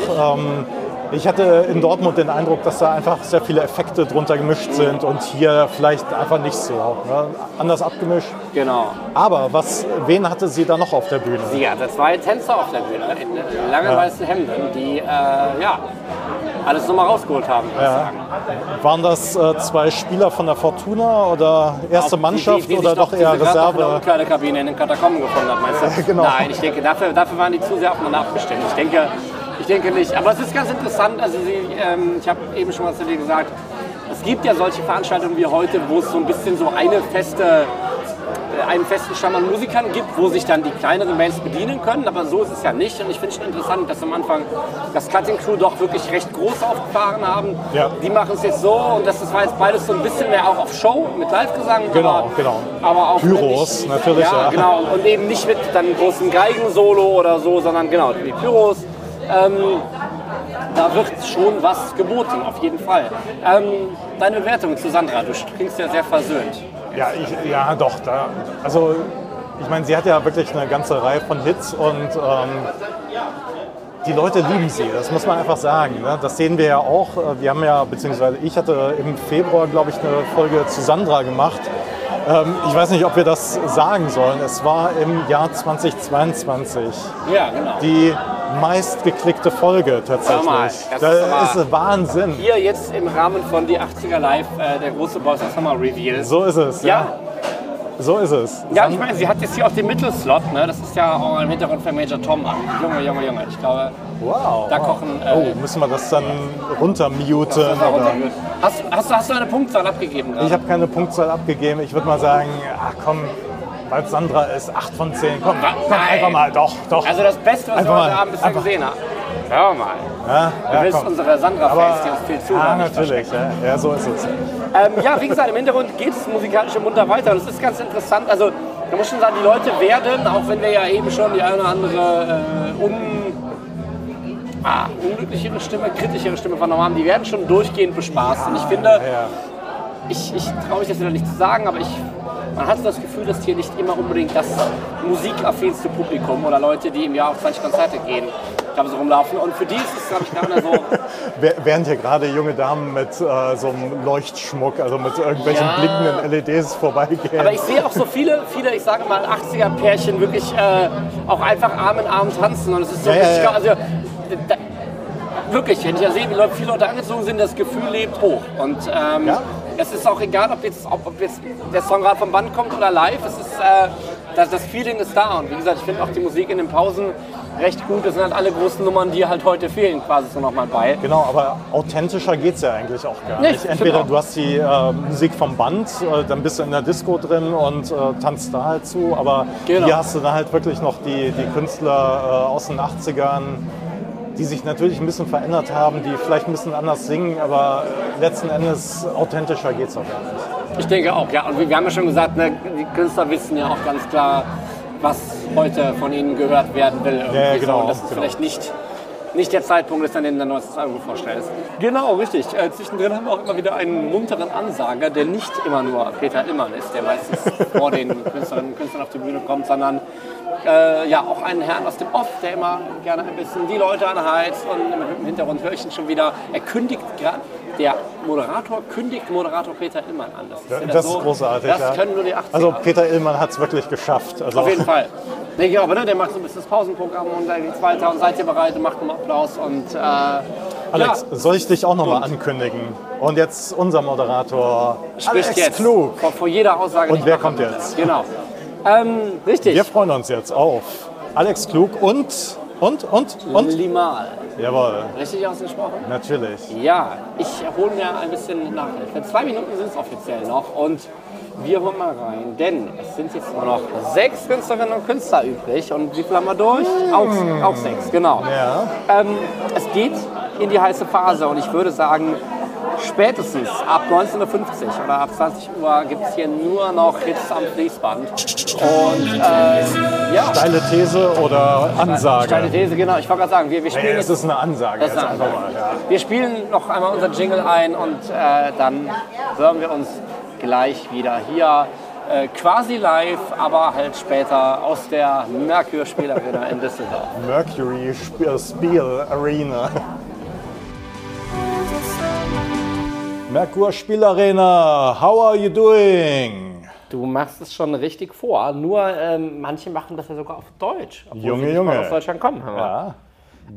[1.12, 5.04] ich hatte in Dortmund den Eindruck, dass da einfach sehr viele Effekte drunter gemischt sind
[5.04, 6.74] und hier vielleicht einfach nicht so.
[6.74, 7.26] Ne?
[7.58, 8.28] Anders abgemischt.
[8.54, 8.88] Genau.
[9.14, 11.40] Aber was, wen hatte sie da noch auf der Bühne?
[11.52, 13.96] Sie hatte zwei Tänzer auf der Bühne in langen ja.
[13.96, 15.78] weißen Hemden, die äh, ja,
[16.66, 17.68] alles nochmal rausgeholt haben.
[17.80, 18.10] Ja.
[18.82, 22.94] Waren das äh, zwei Spieler von der Fortuna oder erste Mannschaft die, die, die oder
[22.94, 23.98] doch, eher Reserve?
[24.00, 26.02] Die kleine Kabine in den Katakomben gefunden hat, meinst du?
[26.06, 26.24] genau.
[26.24, 28.60] Nein, ich denke, dafür, dafür waren die zu sehr aufeinander abgestimmt.
[28.68, 29.08] Ich denke,
[29.60, 30.14] ich denke nicht.
[30.14, 31.20] Aber es ist ganz interessant.
[31.20, 33.50] Also sie, ähm, ich habe eben schon mal zu dir gesagt,
[34.12, 37.42] es gibt ja solche Veranstaltungen wie heute, wo es so ein bisschen so eine feste
[37.42, 37.66] äh,
[38.68, 42.26] einen festen Stamm an Musikern gibt, wo sich dann die kleineren Bands bedienen können, aber
[42.26, 43.00] so ist es ja nicht.
[43.00, 44.42] Und ich finde es schon interessant, dass am Anfang
[44.94, 47.56] das Cutting Crew doch wirklich recht groß aufgefahren haben.
[47.74, 47.90] Ja.
[48.02, 50.58] Die machen es jetzt so und das, war jetzt beides so ein bisschen mehr auch
[50.58, 51.92] auf Show mit Live-Gesang.
[51.92, 52.60] Genau, aber, genau.
[52.82, 54.24] Aber auch Pyros nicht, natürlich.
[54.24, 54.80] Ja, ja, genau.
[54.92, 58.78] Und eben nicht mit dann großen Geigen-Solo oder so, sondern genau, die Pyros.
[59.28, 59.80] Ähm,
[60.74, 63.10] da wird schon was geboten, auf jeden Fall.
[63.44, 66.62] Ähm, deine Bewertung zu Sandra, du klingst ja sehr versöhnt.
[66.96, 67.98] Ja, ich, ja doch.
[68.00, 68.28] Da,
[68.62, 68.94] also,
[69.60, 72.50] ich meine, sie hat ja wirklich eine ganze Reihe von Hits und ähm,
[74.06, 76.00] die Leute lieben sie, das muss man einfach sagen.
[76.00, 76.18] Ne?
[76.20, 77.08] Das sehen wir ja auch.
[77.40, 81.60] Wir haben ja, beziehungsweise ich hatte im Februar, glaube ich, eine Folge zu Sandra gemacht
[82.68, 84.40] ich weiß nicht, ob wir das sagen sollen.
[84.44, 86.82] Es war im Jahr 2022
[87.32, 87.78] Ja, genau.
[87.80, 88.12] die
[88.60, 90.44] meistgeklickte Folge tatsächlich.
[90.44, 92.32] Mal, das das ist ist Wahnsinn.
[92.32, 96.24] Hier jetzt im Rahmen von die 80er Live, äh, der große Boss Summer Reveal.
[96.24, 96.82] So ist es.
[96.82, 97.06] Ja,
[97.98, 98.64] So ist es.
[98.72, 100.66] ja, ich meine, sie hat jetzt hier auch den Mittelslot, ne?
[100.66, 102.56] Das ist ja auch im Hintergrund für Major Tom an.
[102.82, 103.46] Junge, Junge, Junge.
[103.48, 104.66] Ich glaube, Wow.
[104.68, 104.86] da wow.
[104.86, 105.22] kochen.
[105.24, 106.24] Äh, Oh, müssen wir das dann
[106.80, 107.46] runtermuten?
[107.48, 108.32] das runtergeht.
[108.60, 110.32] Hast, hast, du- hast du eine Punktzahl abgegeben?
[110.32, 110.46] gerade?
[110.46, 111.80] Ich habe keine Punktzahl abgegeben.
[111.80, 113.20] Ich würde mal sagen, ach komm,
[113.88, 115.40] weil Sandra ist 8 von 10.
[115.42, 115.56] Komm,
[115.88, 117.06] komm einfach mal, doch, doch.
[117.06, 118.96] Also das Beste, was Einfach wir heute Abend bisher gesehen haben.
[119.48, 119.94] Hör mal.
[120.26, 121.06] ja, Du ja, willst komm.
[121.08, 122.78] unsere Sandra-Fans, Aber, die uns viel ja, zuhören.
[122.78, 123.26] nicht natürlich.
[123.32, 124.24] Ja, ja, so ist es.
[124.24, 127.32] Ähm, ja, wie gesagt, im Hintergrund geht es musikalisch im munter weiter.
[127.32, 128.28] Und es ist ganz interessant.
[128.28, 128.50] Also,
[128.90, 131.54] da muss schon sagen, die Leute werden, auch wenn wir ja eben schon die eine
[131.54, 132.42] oder andere
[132.80, 132.94] äh, un,
[134.64, 138.48] ah, unglücklichere Stimme, kritischere Stimme vernommen haben, die werden schon durchgehend bespaßt.
[138.48, 139.26] Und ich finde, Ja,
[140.08, 141.88] ich, ich traue mich das wieder nicht zu sagen, aber ich,
[142.54, 144.46] man hat so das Gefühl, dass hier nicht immer unbedingt das
[145.06, 148.24] musikaffinste Publikum oder Leute, die im Jahr auf 20 Konzerte gehen,
[148.76, 149.38] glaube so rumlaufen.
[149.38, 150.72] Und für die ist es, glaube ich, gar nicht so.
[151.64, 155.76] Während hier gerade junge Damen mit äh, so einem Leuchtschmuck, also mit irgendwelchen Ja.
[155.78, 157.40] blinkenden LEDs vorbeigehen.
[157.40, 160.88] Aber ich sehe auch so viele, viele, ich sage mal, 80er-Pärchen wirklich äh,
[161.26, 162.74] auch einfach Arm in Arm tanzen.
[162.74, 163.50] Und es ist so, Ja, richtig- ja.
[163.50, 163.68] also
[164.48, 164.54] da,
[165.52, 168.42] wirklich, wenn ich ja sehe, wie Leute, viele Leute angezogen sind, das Gefühl lebt hoch.
[168.58, 169.42] Und ähm, Ja.
[169.78, 171.40] Es ist auch egal, ob jetzt, ob, ob jetzt
[171.72, 173.18] der Song gerade vom Band kommt oder live.
[173.26, 173.88] Es ist, äh,
[174.34, 175.38] das, das Feeling ist da.
[175.38, 177.06] Und wie gesagt, ich finde auch die Musik in den Pausen
[177.58, 178.04] recht gut.
[178.04, 180.98] Das sind halt alle großen Nummern, die halt heute fehlen, quasi so nochmal bei.
[181.00, 183.60] Genau, aber authentischer geht es ja eigentlich auch gar nicht.
[183.60, 186.82] stimmt Entweder du hast die äh, Musik vom Band, äh, dann bist du in der
[186.82, 189.86] Disco drin und äh, tanzt da halt zu, aber Genau.
[189.86, 193.42] hier hast du dann halt wirklich noch die, die Künstler äh, aus den 80ern,
[194.38, 197.84] die sich natürlich ein bisschen verändert haben, die vielleicht ein bisschen anders singen, aber
[198.20, 200.80] letzten Endes authentischer geht es auch gar nicht.
[200.80, 201.46] Ich denke auch, ja.
[201.48, 204.44] Und wir haben ja schon gesagt, ne, die Künstler wissen ja auch ganz klar,
[205.00, 205.18] was
[205.54, 207.24] heute von ihnen gehört werden will.
[207.32, 207.80] ja, genau, So.
[207.80, 208.20] Und das ist genau.
[208.20, 208.72] vielleicht nicht,
[209.36, 211.50] nicht der Zeitpunkt, dass du dann dein neuestes Album vorstellst.
[211.78, 212.46] Genau, richtig.
[212.54, 216.46] Äh, zwischendrin haben wir auch immer wieder einen munteren Ansager, der nicht immer nur Peter
[216.46, 217.40] Illmann ist, der meistens
[217.72, 220.00] vor den Künstlerinnen und Künstlern auf die Bühne kommt, sondern
[220.66, 224.08] äh, ja auch einen Herrn aus dem Off, der immer gerne ein bisschen die Leute
[224.08, 226.32] anheizt und im Hintergrund höre ich ihn schon wieder.
[226.52, 227.40] Er kündigt gerade,
[227.78, 227.94] der
[228.26, 230.50] Moderator kündigt Moderator Peter Illmann an.
[230.50, 231.70] Das ist, ja Das so, ist großartig.
[231.70, 231.90] Das ja.
[231.94, 232.42] können nur die 80er.
[232.52, 234.42] Also Peter Illmann hat es wirklich geschafft.
[234.42, 235.08] Also, Auf jeden Fall.
[235.58, 238.18] Nee, aber ne, der macht so ein bisschen das Pausenprogramm und dann geht's weiter und
[238.18, 239.98] seid ihr bereit macht einen Applaus und äh,
[240.92, 242.80] Alex, ja, soll ich dich auch nochmal ankündigen?
[243.20, 246.18] Und jetzt unser Moderator, spricht Alex jetzt Klug.
[246.18, 247.12] Vor, vor jeder Aussage.
[247.12, 247.96] Und wer kommt jetzt?
[247.96, 248.24] Genau.
[248.84, 249.74] Ähm, richtig.
[249.74, 250.82] Wir freuen uns jetzt auf
[251.34, 252.26] Alex Klug und,
[252.80, 253.72] und, und, und?
[253.72, 254.28] Limal.
[254.58, 256.04] Jawohl, Richtig ausgesprochen?
[256.08, 256.60] natürlich.
[256.82, 259.22] Ja, ich hole mir ein bisschen Nachhilfe.
[259.22, 261.00] Zwei Minuten sind es offiziell noch und
[261.64, 263.80] wir holen mal rein, denn es sind jetzt nur noch
[264.14, 265.90] sechs Künstlerinnen und Künstler übrig.
[265.92, 266.86] Und wie viel haben wir durch?
[267.14, 268.42] Auch, auch sechs, genau.
[268.50, 268.86] Ja.
[269.20, 269.38] Ähm,
[269.74, 270.12] es geht
[270.60, 272.34] in die heiße Phase und ich würde sagen,
[273.06, 277.64] spätestens ab 19.50 Uhr oder ab 20 Uhr gibt es hier nur noch Hits am
[277.74, 278.28] Fließband.
[278.28, 282.46] Und äh, ja, Steile These oder Ansage?
[282.46, 283.18] steile These, genau.
[283.18, 285.52] Ich wollte gerade sagen, wir, wir spielen es jetzt ist eine Ansage ist eine Ansage.
[285.52, 285.72] mal.
[285.72, 285.90] Ja.
[286.08, 289.10] Wir spielen noch einmal unser Jingle ein und äh, dann
[289.56, 290.08] hören wir uns
[290.60, 291.86] gleich wieder hier.
[292.28, 297.22] Äh, quasi live, aber halt später aus der Merkur Spielarena in Düsseldorf.
[297.46, 299.88] Mercury Spiel, Spiel Arena.
[303.56, 306.86] Merkur Spielarena, how are you doing?
[307.08, 311.24] Du machst es schon richtig vor, nur ähm, manche machen das ja sogar auf Deutsch.
[311.30, 312.00] Obwohl Junge, sie nicht Junge.
[312.00, 312.62] aus Deutschland kommen.
[312.66, 313.14] Ja.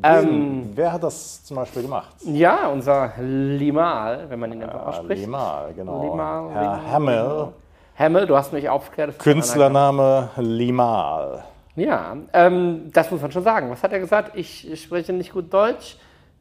[0.03, 2.09] Ähm, Wer hat das zum Beispiel gemacht?
[2.25, 5.21] ja, unser Limal, wenn man ihn einfach ausspricht.
[5.21, 6.03] Limal, genau.
[6.11, 6.79] Limal, Herr Limal.
[6.91, 7.47] Hemmel,
[7.93, 9.17] Hemmel, du hast mich aufgeklärt.
[9.17, 11.45] Künstlername Limal.
[11.77, 13.71] Ja, ähm, das muss man schon sagen.
[13.71, 14.31] Was hat er gesagt?
[14.35, 15.95] Ich spreche nicht gut Deutsch,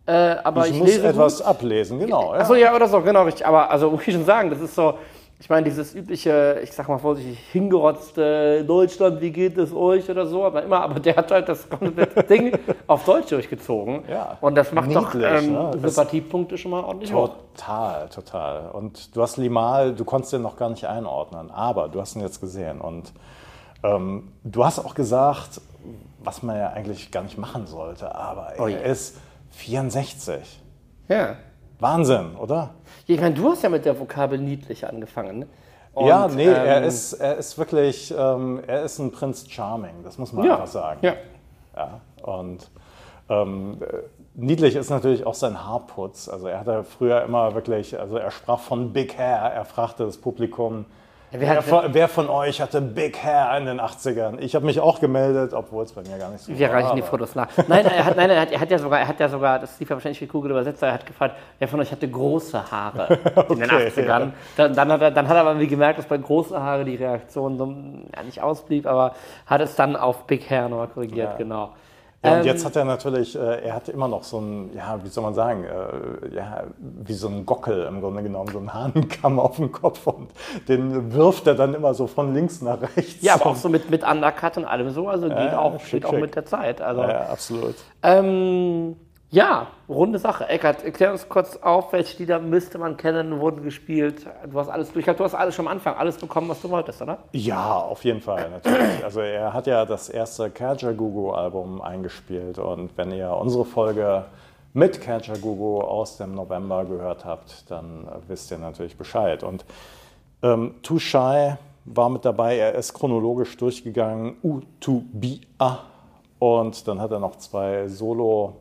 [0.09, 1.47] äh, aber Ich, ich, muss etwas gut.
[1.47, 2.35] ablesen, genau.
[2.35, 2.40] Ja.
[2.40, 3.47] Achso, ja, oder so, genau richtig.
[3.47, 4.94] Aber also muss ich schon sagen, das ist so,
[5.40, 10.27] ich meine, dieses übliche, ich sag mal vorsichtig, hingerotzte Deutschland, wie geht es euch oder
[10.27, 14.03] so, aber immer, aber der hat halt das komplette Ding auf Deutsch durchgezogen.
[14.09, 14.38] Ja.
[14.40, 15.71] Und das macht doch Niedlich, ähm, ne?
[15.81, 17.31] Sympathiepunkte schon mal ordentlich hoch.
[17.55, 18.71] Total, total.
[18.73, 22.23] Und du hast Limal, du konntest den noch gar nicht einordnen, aber du hast ihn
[22.23, 22.81] jetzt gesehen.
[22.81, 23.12] Und
[23.85, 25.61] ähm, du hast auch gesagt,
[26.21, 28.79] was man ja eigentlich gar nicht machen sollte, aber er Oh ja.
[28.79, 29.18] ist
[29.59, 30.62] 64.
[31.09, 31.37] Ja.
[31.81, 32.75] Wahnsinn, oder?
[33.07, 35.40] Ja, Ich meine, du hast ja mit der Vokabel niedlich angefangen.
[35.40, 35.47] ne?
[36.01, 40.03] ja, Und, nee, er, ähm, ist, er ist wirklich, ähm, er ist ein Prinz Charming,
[40.05, 41.01] das muss man ja, einfach sagen.
[41.03, 41.14] Ja.
[41.77, 42.71] Ja, und
[43.29, 43.87] ähm, äh,
[44.35, 46.29] niedlich ist natürlich auch sein Haarputz.
[46.29, 50.18] Also er hatte früher immer wirklich, also er sprach von Big Hair, er fragte das
[50.18, 50.87] Publikum,
[51.31, 54.38] Wer von, wer, von, euch hatte Big Hair in den 80ern?
[54.38, 56.59] Ich habe mich auch gemeldet, obwohl es bei mir gar nicht so war.
[56.59, 57.49] Wir reichen die Fotos nach.
[57.69, 59.79] Nein, er hat, nein, er hat, er hat, ja sogar, er hat ja sogar, das
[59.79, 63.19] lief ja wahrscheinlich wie Google Übersetzer, er hat gefragt, wer von euch hatte große Haare
[63.35, 64.07] okay, in den 80ern?
[64.07, 64.33] Ja.
[64.57, 67.59] Dann, dann, hat er, dann hat er aber gemerkt, dass bei große Haare die Reaktion
[67.59, 67.75] so,
[68.17, 69.14] ja, nicht ausblieb, aber
[69.45, 71.37] hat es dann auf Big Hair nochmal korrigiert, ja.
[71.37, 71.73] genau.
[72.24, 74.98] Ja, und ähm, jetzt hat er natürlich, äh, er hatte immer noch so ein, ja,
[75.04, 78.74] wie soll man sagen, äh, ja, wie so ein Gockel im Grunde genommen, so ein
[78.74, 80.31] Hahnenkamm auf dem Kopf und
[80.66, 83.22] den wirft er dann immer so von links nach rechts.
[83.22, 86.07] Ja, aber auch so mit, mit Undercut und allem so, also geht, auch, schick, geht
[86.07, 86.81] auch mit der Zeit.
[86.81, 87.76] Also, ja, absolut.
[88.02, 88.96] Ähm,
[89.31, 90.49] ja, runde Sache.
[90.49, 94.27] Eckart, erklär uns kurz auf, welche Lieder müsste man kennen, wurden gespielt.
[94.51, 95.05] Du hast alles durch.
[95.05, 97.19] Du hast alles schon am Anfang alles bekommen, was du wolltest, oder?
[97.33, 99.05] Ja, auf jeden Fall, natürlich.
[99.05, 104.25] Also er hat ja das erste Kajagoogoo-Album eingespielt und wenn ihr unsere Folge
[104.73, 109.43] mit Kajagoogoo aus dem November gehört habt, dann wisst ihr natürlich Bescheid.
[109.43, 109.64] Und
[110.43, 112.57] ähm, Too Shy war mit dabei.
[112.57, 114.37] Er ist chronologisch durchgegangen.
[114.43, 115.79] U2BA.
[116.38, 118.57] Und dann hat er noch zwei Solo-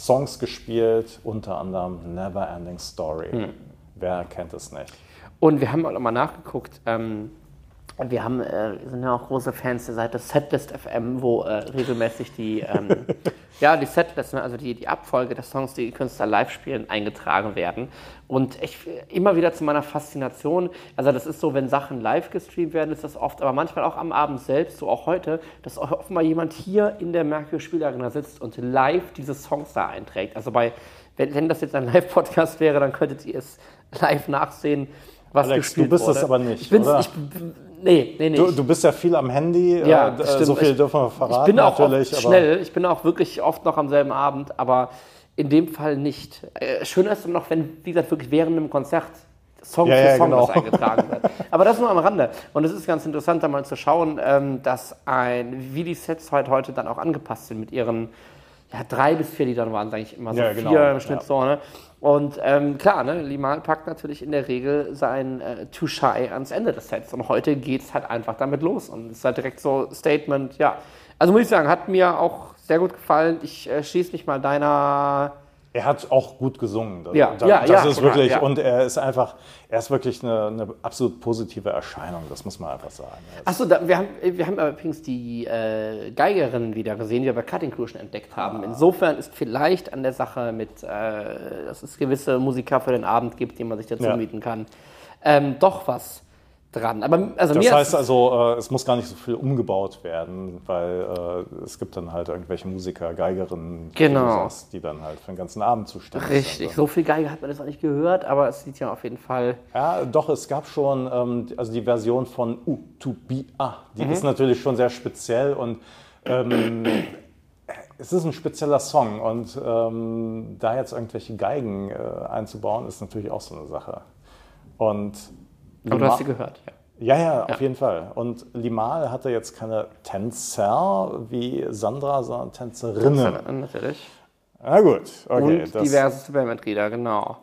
[0.00, 3.30] Songs gespielt, unter anderem Never Ending Story.
[3.30, 3.54] Hm.
[3.96, 4.94] Wer kennt es nicht?
[5.40, 6.80] Und wir haben auch nochmal nachgeguckt.
[6.86, 7.30] Ähm,
[8.08, 12.32] wir haben, äh, sind ja auch große Fans der Seite Setlist FM, wo äh, regelmäßig
[12.32, 12.88] die, ähm,
[13.60, 16.88] ja, die Setlist, ne, also die, die Abfolge der Songs, die die Künstler live spielen,
[16.88, 17.88] eingetragen werden.
[18.26, 22.72] Und ich, immer wieder zu meiner Faszination, also das ist so, wenn Sachen live gestreamt
[22.72, 26.22] werden, ist das oft, aber manchmal auch am Abend selbst, so auch heute, dass offenbar
[26.22, 30.36] jemand hier in der Merkur Spielarena sitzt und live diese Songs da einträgt.
[30.36, 30.72] Also bei,
[31.18, 33.58] wenn, wenn das jetzt ein Live-Podcast wäre, dann könntet ihr es
[34.00, 34.88] live nachsehen,
[35.32, 36.18] was Alex, gespielt du bist wurde.
[36.18, 37.00] es aber nicht, ich bin's, oder?
[37.00, 37.10] Ich,
[37.82, 38.36] Nee, nee, nee.
[38.36, 41.40] Du, du, bist ja viel am Handy, ja, äh, so viel dürfen wir verraten.
[41.42, 44.90] Ich bin auch natürlich, schnell, ich bin auch wirklich oft noch am selben Abend, aber
[45.36, 46.46] in dem Fall nicht.
[46.54, 49.06] Äh, schöner ist noch, wenn, wie gesagt, wirklich während einem Konzert
[49.62, 50.46] Song ja, für ja, Song genau.
[50.46, 51.22] eingetragen wird.
[51.50, 52.30] Aber das nur am Rande.
[52.54, 56.32] Und es ist ganz interessant, da mal zu schauen, ähm, dass ein, wie die Sets
[56.32, 58.08] heute, heute dann auch angepasst sind mit ihren
[58.72, 60.70] ja, drei bis vier Liedern waren es eigentlich immer so, ja, genau.
[60.70, 61.58] vier im Schnitt so, ne?
[62.00, 66.50] Und ähm, klar, ne, Limal packt natürlich in der Regel sein äh, Too Shy ans
[66.50, 67.12] Ende des Sets.
[67.12, 68.88] Und heute geht es halt einfach damit los.
[68.88, 70.78] Und es ist halt direkt so Statement, ja.
[71.18, 73.38] Also muss ich sagen, hat mir auch sehr gut gefallen.
[73.42, 75.34] Ich äh, schließe mich mal deiner
[75.72, 77.04] er hat auch gut gesungen.
[77.04, 78.40] Das, ja, das, ja, das ja, ist wirklich, ja.
[78.40, 79.36] und er ist einfach,
[79.68, 83.18] er ist wirklich eine, eine absolut positive Erscheinung, das muss man einfach sagen.
[83.44, 87.70] Achso, wir haben, wir haben übrigens die äh, Geigerin wieder gesehen, die wir bei Cutting
[87.70, 88.62] Crew schon entdeckt haben.
[88.62, 88.66] Ah.
[88.66, 93.36] Insofern ist vielleicht an der Sache mit, äh, dass es gewisse Musiker für den Abend
[93.36, 94.66] gibt, die man sich dazu mieten kann,
[95.22, 96.24] ähm, doch was
[96.72, 97.02] dran.
[97.02, 101.46] Aber, also das heißt also, äh, es muss gar nicht so viel umgebaut werden, weil
[101.50, 104.48] äh, es gibt dann halt irgendwelche Musiker, Geigerinnen, genau.
[104.72, 106.38] die dann halt für den ganzen Abend zuständig sind.
[106.38, 109.02] Richtig, so viel Geige hat man das auch nicht gehört, aber es sieht ja auf
[109.02, 109.56] jeden Fall...
[109.74, 114.12] Ja, doch, es gab schon, ähm, also die Version von U2BA, die mhm.
[114.12, 115.78] ist natürlich schon sehr speziell und
[116.24, 116.84] ähm,
[117.98, 121.94] es ist ein spezieller Song und ähm, da jetzt irgendwelche Geigen äh,
[122.28, 124.02] einzubauen, ist natürlich auch so eine Sache.
[124.78, 125.12] Und
[125.86, 126.72] aber du hast sie gehört, ja.
[127.00, 127.56] Ja, ja, auf ja.
[127.60, 128.12] jeden Fall.
[128.14, 133.14] Und Limal hatte jetzt keine Tänzer wie Sandra, sondern Tänzerinnen.
[133.14, 134.06] Tänzer, natürlich.
[134.62, 135.62] Na gut, okay.
[135.62, 137.38] Und diverse Bandmitglieder, genau.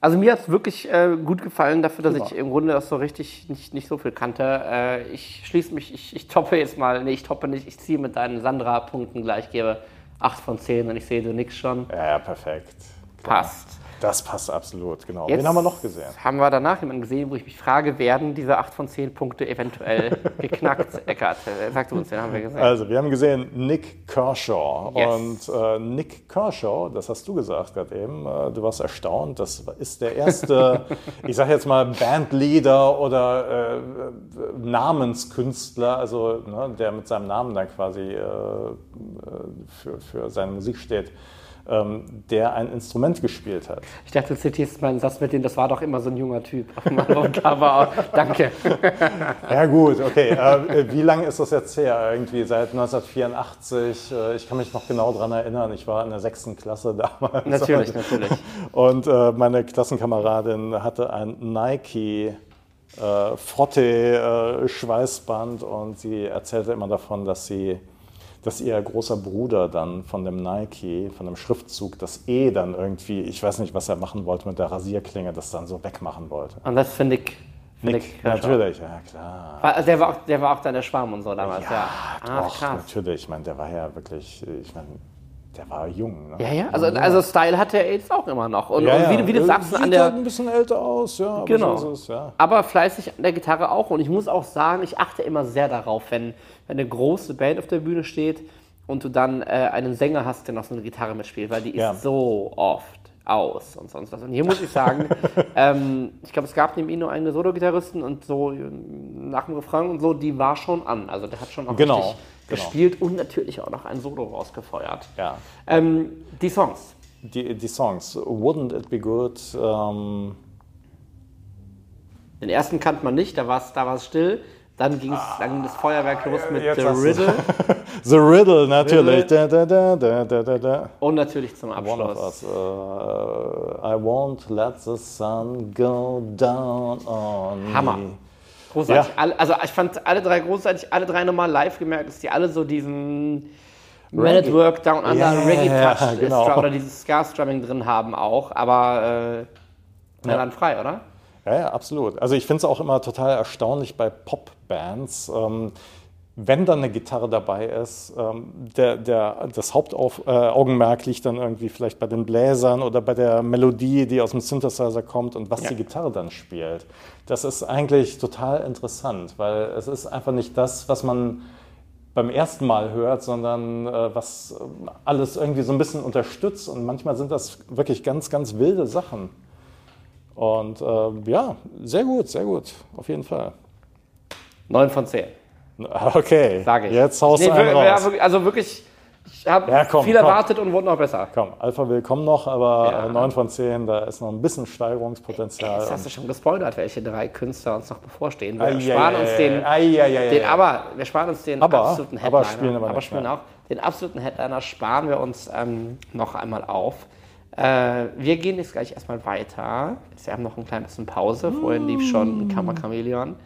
[0.00, 2.26] Also mir hat es wirklich äh, gut gefallen dafür, dass Super.
[2.26, 4.42] ich im Grunde das so richtig nicht, nicht so viel kannte.
[4.42, 7.98] Äh, ich schließe mich, ich, ich toppe jetzt mal, nee, ich toppe nicht, ich ziehe
[7.98, 9.78] mit deinen Sandra-Punkten gleich, gebe
[10.18, 11.86] 8 von 10 und ich sehe, du nix schon.
[11.90, 12.76] Ja, ja, perfekt.
[13.22, 13.42] Klar.
[13.42, 13.73] Passt.
[14.00, 15.28] Das passt absolut, genau.
[15.28, 16.04] Jetzt Wen haben wir noch gesehen?
[16.22, 19.48] Haben wir danach jemanden gesehen, wo ich mich frage, werden diese 8 von 10 Punkte
[19.48, 21.00] eventuell geknackt?
[21.06, 22.60] Eckart, äh, sag du uns, den haben wir gesehen.
[22.60, 24.92] Also, wir haben gesehen Nick Kershaw.
[24.94, 25.48] Yes.
[25.48, 29.64] Und äh, Nick Kershaw, das hast du gesagt gerade eben, äh, du warst erstaunt, das
[29.78, 30.86] ist der erste,
[31.26, 33.80] ich sage jetzt mal Bandleader oder äh,
[34.58, 38.72] Namenskünstler, also ne, der mit seinem Namen dann quasi äh, äh,
[39.82, 41.12] für, für seine Musik steht
[41.66, 43.80] der ein Instrument gespielt hat.
[44.04, 46.42] Ich dachte, du zitierst meinen Satz mit dem, das war doch immer so ein junger
[46.42, 46.96] Typ auf dem
[47.32, 47.88] Cover.
[48.12, 48.50] Danke.
[49.48, 50.30] ja gut, okay.
[50.30, 52.10] Äh, wie lange ist das jetzt her?
[52.12, 54.12] Irgendwie seit 1984.
[54.12, 55.72] Äh, ich kann mich noch genau daran erinnern.
[55.72, 57.46] Ich war in der sechsten Klasse damals.
[57.46, 58.30] Natürlich, natürlich.
[58.72, 62.34] Und äh, meine Klassenkameradin hatte ein Nike
[62.96, 67.80] äh, Frotte-Schweißband und sie erzählte immer davon, dass sie
[68.44, 73.22] dass ihr großer Bruder dann von dem Nike, von dem Schriftzug, das E dann irgendwie,
[73.22, 76.56] ich weiß nicht, was er machen wollte mit der Rasierklinge, das dann so wegmachen wollte.
[76.62, 77.36] Und das finde ich.
[77.82, 79.58] Nick, ich natürlich, ja klar.
[79.60, 81.70] Also der, war auch, der war auch dann der Schwarm und so damals, ja.
[81.72, 81.88] ja.
[82.22, 82.76] Ah, doch, krass.
[82.76, 83.22] natürlich.
[83.22, 84.86] Ich meine, der war ja wirklich, ich meine,
[85.56, 86.30] der war jung.
[86.30, 86.36] Ne?
[86.38, 86.68] Ja, ja.
[86.72, 88.70] Also, also Style hat der jetzt auch immer noch.
[88.70, 90.04] Und, Ja, und wie, wie du sagst, Sieht an der.
[90.04, 91.28] halt ein bisschen älter aus, ja.
[91.28, 91.76] aber Genau.
[91.76, 92.32] So ist es, ja.
[92.38, 93.90] aber fleißig an der Gitarre auch.
[93.90, 96.34] Und ich muss auch sagen, ich achte immer sehr darauf, wenn,
[96.66, 98.40] wenn eine große Band auf der Bühne steht
[98.86, 101.70] und du dann äh, einen Sänger hast, der noch so eine Gitarre mitspielt, weil die
[101.70, 101.94] ist Ja.
[101.94, 104.22] so oft aus und sonst was.
[104.22, 105.08] Und hier muss ich sagen,
[105.56, 109.54] ähm, ich glaube, es gab neben ihm nur einen Solo-Gitarristen und so ähm, nach dem
[109.54, 111.08] Refrain und so, die war schon an.
[111.08, 112.16] Also der hat schon auch Genau, richtig
[112.48, 112.60] genau.
[112.62, 115.06] gespielt und natürlich auch noch ein Solo rausgefeuert.
[115.16, 115.38] ja.
[115.66, 116.10] Ähm,
[116.42, 116.94] die Songs.
[117.22, 120.34] Die, die Songs, Wouldn't It Be Good, ähm,
[122.42, 124.42] Den ersten kannte man nicht, da war es da war's still.
[124.76, 127.32] Dann, ging's, dann ging das Feuerwerk los mit jetzt The Riddle
[128.02, 129.26] The Riddle natürlich.
[129.26, 130.90] Da, da, da, da, da, da, da.
[130.98, 132.42] und natürlich zum One of Abschluss.
[132.42, 132.42] us.
[132.42, 137.96] Uh, I won't let the sun go down on Hammer.
[137.98, 138.18] me.
[138.72, 139.06] Großartig.
[139.06, 139.12] Ja.
[139.22, 142.48] Alle, also ich fand alle drei großartig, alle drei nochmal live gemerkt, dass die alle
[142.48, 143.50] so diesen
[144.10, 146.58] Man at Work, Down Under, Ja, Reggae-Touch ja, genau.
[146.58, 149.46] oder dieses Ska-Strumming drin haben auch, aber
[150.24, 150.36] äh, ja.
[150.36, 151.00] dann frei, oder?
[151.44, 152.20] Ja, ja, absolut.
[152.22, 154.10] Also ich finde es auch immer total erstaunlich bei
[154.68, 155.72] Popbands, ähm,
[156.36, 162.00] wenn dann eine Gitarre dabei ist, ähm, der, der, das Hauptaugenmerk liegt dann irgendwie vielleicht
[162.00, 165.68] bei den Bläsern oder bei der Melodie, die aus dem Synthesizer kommt und was Ja.
[165.68, 166.86] die Gitarre dann spielt.
[167.26, 171.42] Das ist eigentlich total interessant, weil es ist einfach nicht das, was man
[172.14, 176.68] beim ersten Mal hört, sondern äh, was äh, alles irgendwie so ein bisschen unterstützt.
[176.68, 179.30] Und manchmal sind das wirklich ganz, ganz wilde Sachen.
[180.34, 183.52] Und äh, ja, sehr gut, sehr gut, auf jeden Fall.
[184.68, 185.24] 9 von 10,
[186.14, 186.94] Okay, sage ich.
[186.94, 188.04] jetzt haust Nee, du einen raus.
[188.04, 188.82] wirklich- Also wirklich,
[189.26, 190.24] ich habe Ja, komm, viel komm.
[190.24, 191.28] erwartet und wurde noch besser.
[191.34, 193.06] Komm, Alpha will kommen noch, aber Ja.
[193.06, 195.80] äh, 9 von 10, da ist noch ein bisschen Steigerungspotenzial.
[195.80, 198.58] Jetzt hast du schon gespoilert, welche drei Künstler uns noch bevorstehen.
[198.58, 199.64] Wir Ei, sparen uns den,
[200.30, 202.44] den aber wir sparen uns den Aber- absoluten aber Headliner.
[202.44, 203.32] spielen aber nicht spielen mehr.
[203.34, 203.38] auch.
[203.70, 206.94] Den absoluten Headliner sparen wir uns ähm, noch einmal auf.
[207.56, 209.96] Äh, wir gehen jetzt gleich erstmal weiter.
[210.24, 211.50] Wir haben noch ein klein bisschen Pause.
[211.52, 213.36] Vorhin lief schon Kammer Chameleon.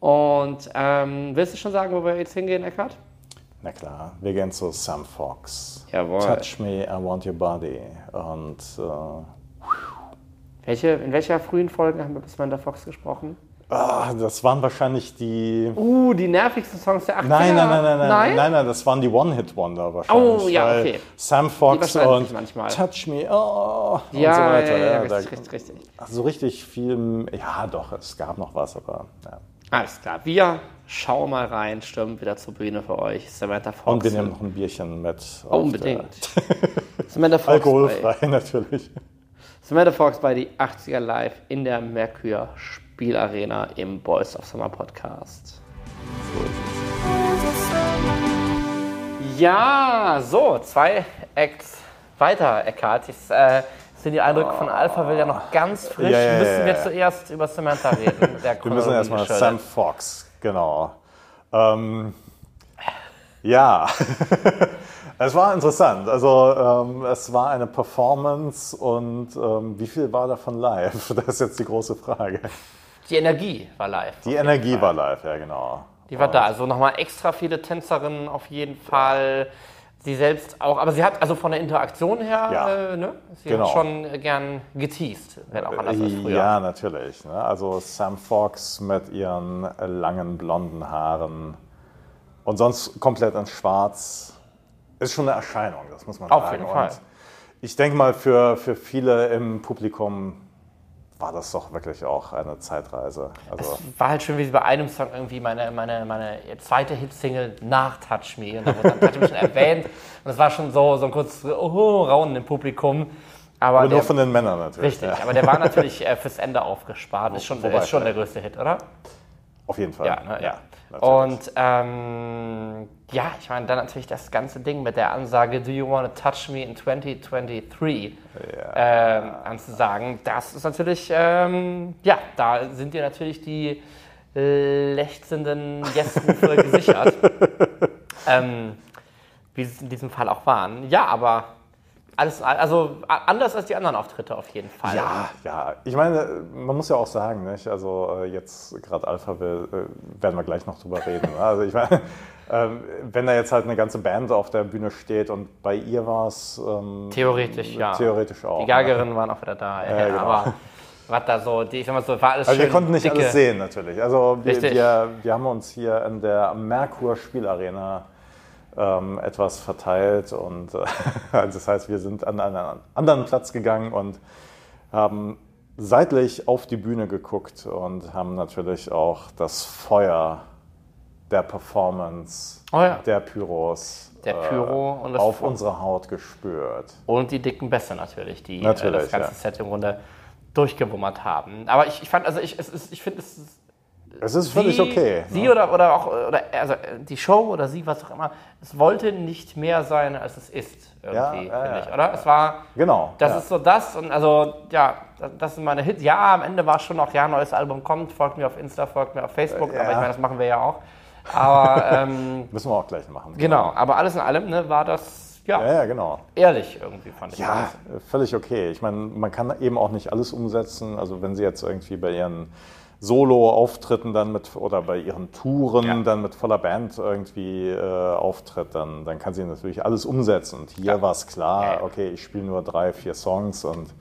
[0.00, 2.96] Und ähm, willst du schon sagen, wo wir jetzt hingehen, Eckhard?
[3.62, 5.84] Na klar, wir gehen zu Sam Fox.
[5.90, 6.20] Jawohl.
[6.20, 7.80] Touch me, I want your body.
[8.12, 9.64] Und äh,
[10.64, 13.36] Welche, in welcher frühen Folge haben wir bis Amanda Fox gesprochen?
[13.70, 15.70] ah, das waren wahrscheinlich die.
[15.76, 17.26] Uh, die nervigsten Songs der 80er.
[17.26, 18.36] Nein, nein, nein, nein, nein, Nein?
[18.36, 20.42] nein, nein, das waren die One-Hit-Wonder wahrscheinlich.
[20.44, 21.00] Oh, ja, okay.
[21.16, 22.28] Sam Fox und.
[22.74, 24.78] Touch Me, oh, Ja, und so weiter.
[24.78, 25.76] ja, ja, da- richtig, richtig, richtig.
[26.08, 29.38] So richtig viel, ja doch, es gab noch was, aber ja.
[29.70, 33.30] Alles klar, wir schauen mal rein, stürmen wieder zur Bühne für euch.
[33.30, 33.86] Samantha Fox.
[33.86, 35.18] Und wir nehmen noch ein Bierchen mit.
[35.18, 36.30] auf Unbedingt.
[37.08, 38.90] Samantha Fox, alkoholfrei bei, natürlich.
[39.60, 45.60] Samantha Fox bei die 80er Live in der Merkur Spielarena im Boys of Summer Podcast.
[49.36, 51.04] Ja, so, zwei
[51.34, 51.76] Acts
[52.16, 53.08] weiter, Eckhart.
[53.08, 53.62] Jetzt äh,
[53.98, 56.10] sind die Eindrücke von Alphaville ja noch ganz frisch.
[56.10, 56.82] Ja, ja, ja, müssen wir ja.
[56.82, 58.36] zuerst über Samantha reden.
[58.62, 59.58] Wir müssen erstmal Sam.
[59.58, 60.92] Fox, genau.
[61.52, 62.14] Ähm,
[63.42, 63.86] ja,
[65.18, 66.08] es war interessant.
[66.08, 71.08] Also ähm, es war eine Performance und ähm, wie viel war davon live?
[71.16, 72.40] Das ist jetzt die große Frage.
[73.10, 74.14] Die Energie war live.
[74.24, 75.84] Die Energie war live, ja genau.
[76.10, 76.42] Die war da.
[76.44, 79.48] Also nochmal extra viele Tänzerinnen auf jeden Fall.
[80.00, 82.68] Sie selbst auch, aber sie hat also von der Interaktion her, Ja.
[82.92, 83.14] äh, ne?
[83.42, 83.64] Sie Genau.
[83.66, 86.36] hat schon äh, gern geteased, wenn auch anders als früher.
[86.36, 87.24] Ja, natürlich.
[87.24, 87.32] Ne?
[87.32, 91.56] Also Sam Fox mit ihren langen blonden Haaren
[92.44, 94.34] und sonst komplett in Schwarz
[95.00, 96.58] ist schon eine Erscheinung, das muss man Auf sagen.
[96.58, 96.88] jeden Fall.
[96.88, 97.00] Und
[97.60, 100.40] ich denke mal, für, für viele im Publikum
[101.18, 103.30] war das doch wirklich auch eine Zeitreise.
[103.50, 107.56] Also, War halt schön, wie sie bei einem Song irgendwie meine, meine, meine zweite Hitsingle
[107.60, 109.86] nach Touch Me und da wurde dann Touch Me schon erwähnt
[110.24, 113.10] und es war schon so, so ein kurzes oh, Raunen im Publikum.
[113.60, 114.92] Aber, aber der, nur von den Männern natürlich.
[114.92, 115.18] richtig, Ja.
[115.20, 117.36] aber der war natürlich äh, fürs Ende aufgespart.
[117.36, 118.78] Ist schon, Wobei, ist schon der größte Hit, oder?
[119.66, 120.06] Auf jeden Fall.
[120.06, 120.54] Ja, ne, ja.
[121.00, 125.88] Und ähm, ja, ich meine, dann natürlich das ganze Ding mit der Ansage, do you
[125.88, 128.12] want to touch me in 2023
[128.74, 133.82] ähm, anzusagen, das ist natürlich, ähm, ja, da sind dir natürlich die
[134.34, 137.14] äh, lechzenden Yes-Rufe gesichert.
[138.26, 138.76] ähm,
[139.58, 140.88] wie es in diesem Fall auch waren.
[140.88, 141.44] Ja, aber
[142.18, 144.96] alles, also anders als die anderen Auftritte auf jeden Fall.
[144.96, 145.74] Ja, ja.
[145.84, 147.68] Ich meine, man muss ja auch sagen, nicht?
[147.68, 151.30] also äh, jetzt gerade Alphaville, äh, werden wir gleich noch drüber reden.
[151.32, 151.38] ne?
[151.38, 152.00] Also ich meine,
[152.50, 152.82] ähm,
[153.12, 156.26] wenn da jetzt halt eine ganze Band auf der Bühne steht und bei ihr war
[156.26, 157.92] es ähm, Theoretisch, ja.
[157.92, 158.58] theoretisch auch.
[158.58, 158.68] Die ne?
[158.68, 159.84] Geigerinnen waren auch wieder da.
[159.88, 160.18] Ja, genau.
[160.18, 160.54] Aber
[161.06, 163.04] was da so, die, ich sag mal so, war alles Also wir schön konnten nicht
[163.04, 164.02] dicke, alles sehen natürlich.
[164.02, 168.06] Also wir, wir, wir haben uns hier in der Merkur Spielarena
[168.76, 170.32] ähm, etwas verteilt.
[170.32, 170.84] Und äh,
[171.32, 174.18] das heißt, wir sind an einen anderen Platz gegangen und
[174.92, 175.38] haben
[175.76, 180.42] seitlich auf die Bühne geguckt und haben natürlich auch das Feuer
[181.30, 182.98] der Performance, Oh ja.
[183.04, 185.48] der Pyros Der Pyro und das auf Feuer.
[185.48, 186.94] unserer Haut gespürt.
[187.06, 189.34] Und die dicken Bässe natürlich, die Natürlich, äh, das ganze ja.
[189.34, 190.00] Set im Grunde
[190.54, 191.68] durchgewummert haben.
[191.68, 193.57] Aber ich, ich fand, also ich, es ich finde, es
[194.20, 195.24] Es ist völlig sie, okay.
[195.28, 195.50] Sie ne?
[195.52, 198.30] oder, oder auch oder, also die Show oder sie, was auch immer,
[198.60, 201.78] es wollte nicht mehr sein, als es ist, irgendwie, Ja, ja.
[201.80, 202.12] ich, oder?
[202.14, 203.14] Es war, Genau.
[203.18, 203.38] das ja.
[203.38, 204.94] ist so das und also, ja,
[205.38, 206.02] das sind meine Hits.
[206.02, 208.86] Ja, am Ende war es schon noch, ja, neues Album kommt, folgt mir auf Insta,
[208.86, 209.80] folgt mir auf Facebook, Ja.
[209.82, 210.76] aber ich meine, das machen wir ja auch.
[211.32, 213.34] Aber, ähm, Müssen wir auch gleich machen.
[213.36, 216.20] genau, aber alles in allem ne, war das, ja, Ja, ja, genau.
[216.34, 217.38] ehrlich irgendwie, fand ich.
[217.38, 217.68] Ja,
[218.10, 218.70] völlig okay.
[218.70, 220.98] Ich meine, man kann eben auch nicht alles umsetzen.
[220.98, 222.52] Also wenn sie jetzt irgendwie bei ihren
[223.00, 226.02] Solo-Auftritten dann mit oder bei ihren Touren Ja.
[226.02, 230.60] dann mit voller Band irgendwie äh, auftritt, dann, dann kann sie natürlich alles umsetzen.
[230.60, 231.02] Und hier Ja.
[231.02, 233.94] war es klar, okay, ich spiele nur drei, vier Songs und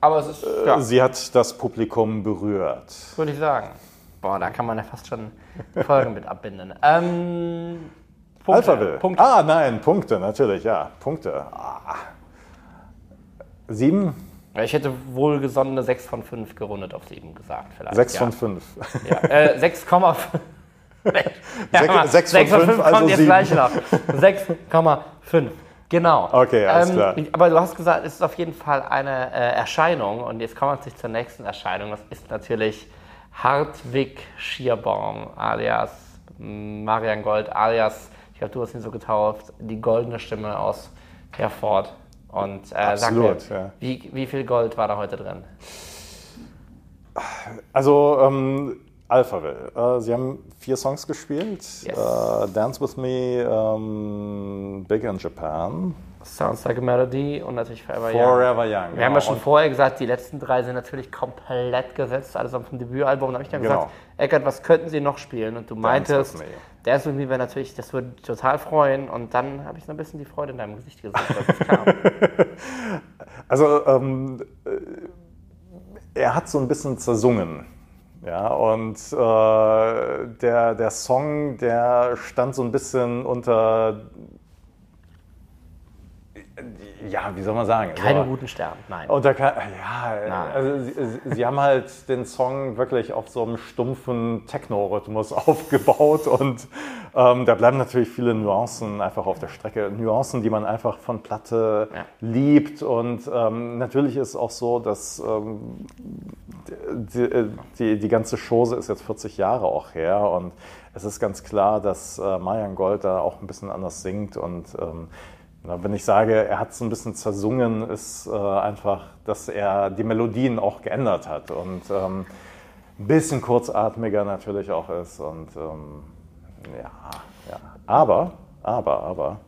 [0.00, 2.94] Aber es ist, ja, sie hat das Publikum berührt.
[3.16, 3.68] würde ich sagen.
[4.20, 5.32] Boah, da kann man ja fast schon
[5.84, 6.72] Folgen mit abbinden.
[6.82, 7.90] Ähm,
[8.44, 8.98] Punkte, Alphaville.
[8.98, 9.22] Punkte.
[9.24, 10.90] Ah, nein, Punkte, natürlich, ja.
[11.00, 11.44] Punkte.
[11.52, 11.94] Ah.
[13.68, 14.14] Sieben?
[14.60, 17.72] Ich hätte wohlgesonnene 6 von 5 gerundet auf 7 gesagt.
[17.76, 17.96] Vielleicht.
[17.96, 18.18] Sechs ja.
[18.20, 18.64] von fünf.
[19.08, 20.16] Ja, äh, 6,5.
[21.72, 23.26] Ja, Sechs von fünf, kommt also jetzt sieben.
[23.26, 23.70] gleich noch.
[24.08, 25.48] 6,5.
[25.88, 26.28] Genau.
[26.30, 27.16] Okay, alles klar.
[27.32, 30.20] Aber du hast gesagt, es ist auf jeden Fall eine äh, Erscheinung.
[30.20, 31.90] Und jetzt kommen wir zur nächsten Erscheinung.
[31.90, 32.86] Das ist natürlich
[33.32, 35.90] Hartwig Schierbaum alias
[36.38, 40.90] Marian Gold alias, ich glaube, du hast ihn so getauft, die goldene Stimme aus
[41.36, 41.92] Herford.
[42.32, 43.72] Und äh, Absolut, mir, ja.
[43.78, 45.44] wie, wie viel Gold war da heute drin?
[47.74, 49.70] Also, ähm, Alphaville.
[49.76, 51.60] Äh, sie haben vier Songs gespielt.
[51.60, 51.86] Yes.
[51.86, 55.94] Äh, Dance With Me, ähm, Big in Japan,
[56.24, 58.20] Sounds Like a Melody und natürlich Forever Young.
[58.22, 58.96] Forever Young.
[58.96, 62.54] Wir haben ja schon Und- vorher gesagt, die letzten drei sind natürlich komplett gesetzt, alles
[62.54, 63.28] auf dem Debütalbum.
[63.30, 63.74] Da habe ich dann Genau.
[63.74, 65.56] gesagt, Eckert, was könnten sie noch spielen?
[65.56, 66.38] Und du meintest,
[66.84, 69.08] With Me wäre natürlich, das würde dich total freuen.
[69.08, 71.66] Und dann habe ich so ein bisschen die Freude in deinem Gesicht gesehen, dass es
[71.66, 71.84] kam.
[73.48, 77.66] Also, ähm, äh, er hat so ein bisschen zersungen.
[78.24, 84.02] Ja, und äh, der, der Song, der stand so ein bisschen unter,
[87.08, 87.92] ja, wie soll man sagen?
[87.94, 89.08] Keine So- guten Sterne, nein.
[89.08, 90.50] Und da kann, ja, Nein.
[90.54, 96.26] also sie, sie- sie haben halt den Song wirklich auf so einem stumpfen Techno-Rhythmus aufgebaut
[96.26, 96.66] und
[97.14, 99.90] ähm, da bleiben natürlich viele Nuancen einfach auf der Strecke.
[99.90, 102.04] Nuancen, die man einfach von Platte Ja.
[102.20, 105.86] liebt und ähm, natürlich ist auch so, dass ähm,
[106.68, 110.52] die, die, die ganze Chose ist jetzt 40 Jahre auch her und
[110.94, 114.66] es ist ganz klar, dass äh, Marian Gold da auch ein bisschen anders singt und
[114.80, 115.08] ähm,
[115.64, 120.02] wenn ich sage, er hat es ein bisschen zersungen, ist äh, einfach, dass er die
[120.02, 122.26] Melodien auch geändert hat und ähm,
[122.98, 126.02] ein bisschen kurzatmiger natürlich auch ist und ähm,
[126.76, 126.90] ja,
[127.50, 127.60] ja.
[127.86, 128.32] Aber,
[128.62, 129.40] aber, aber,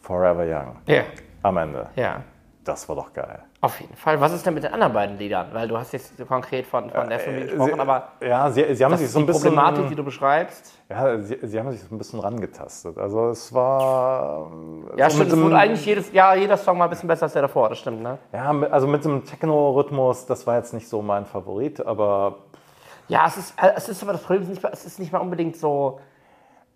[0.00, 1.02] Forever Young ja,
[1.42, 2.22] am Ende, ja.
[2.66, 3.38] Das war doch geil.
[3.60, 4.20] Auf jeden Fall.
[4.20, 5.48] Was ist denn mit den anderen beiden Liedern?
[5.52, 8.74] Weil du hast jetzt so konkret von, von With Me gesprochen, Sie, aber ja, sie,
[8.74, 10.72] sie haben sich so die ein bisschen Problematik, die du beschreibst.
[10.88, 12.98] Ja, sie, sie haben sich so ein bisschen rangetastet.
[12.98, 14.50] Also es war.
[14.96, 15.32] Ja, so stimmt.
[15.32, 17.78] Es wurde eigentlich jedes, ja, jeder Song mal ein bisschen besser als der davor, das
[17.78, 18.18] stimmt, ne?
[18.32, 22.38] Ja, also mit dem Techno-Rhythmus, das war jetzt nicht so mein Favorit, aber
[23.08, 25.12] Ja, es ist, äh, es ist aber das Problem, ist nicht, mal- es ist nicht
[25.12, 26.00] mal unbedingt so.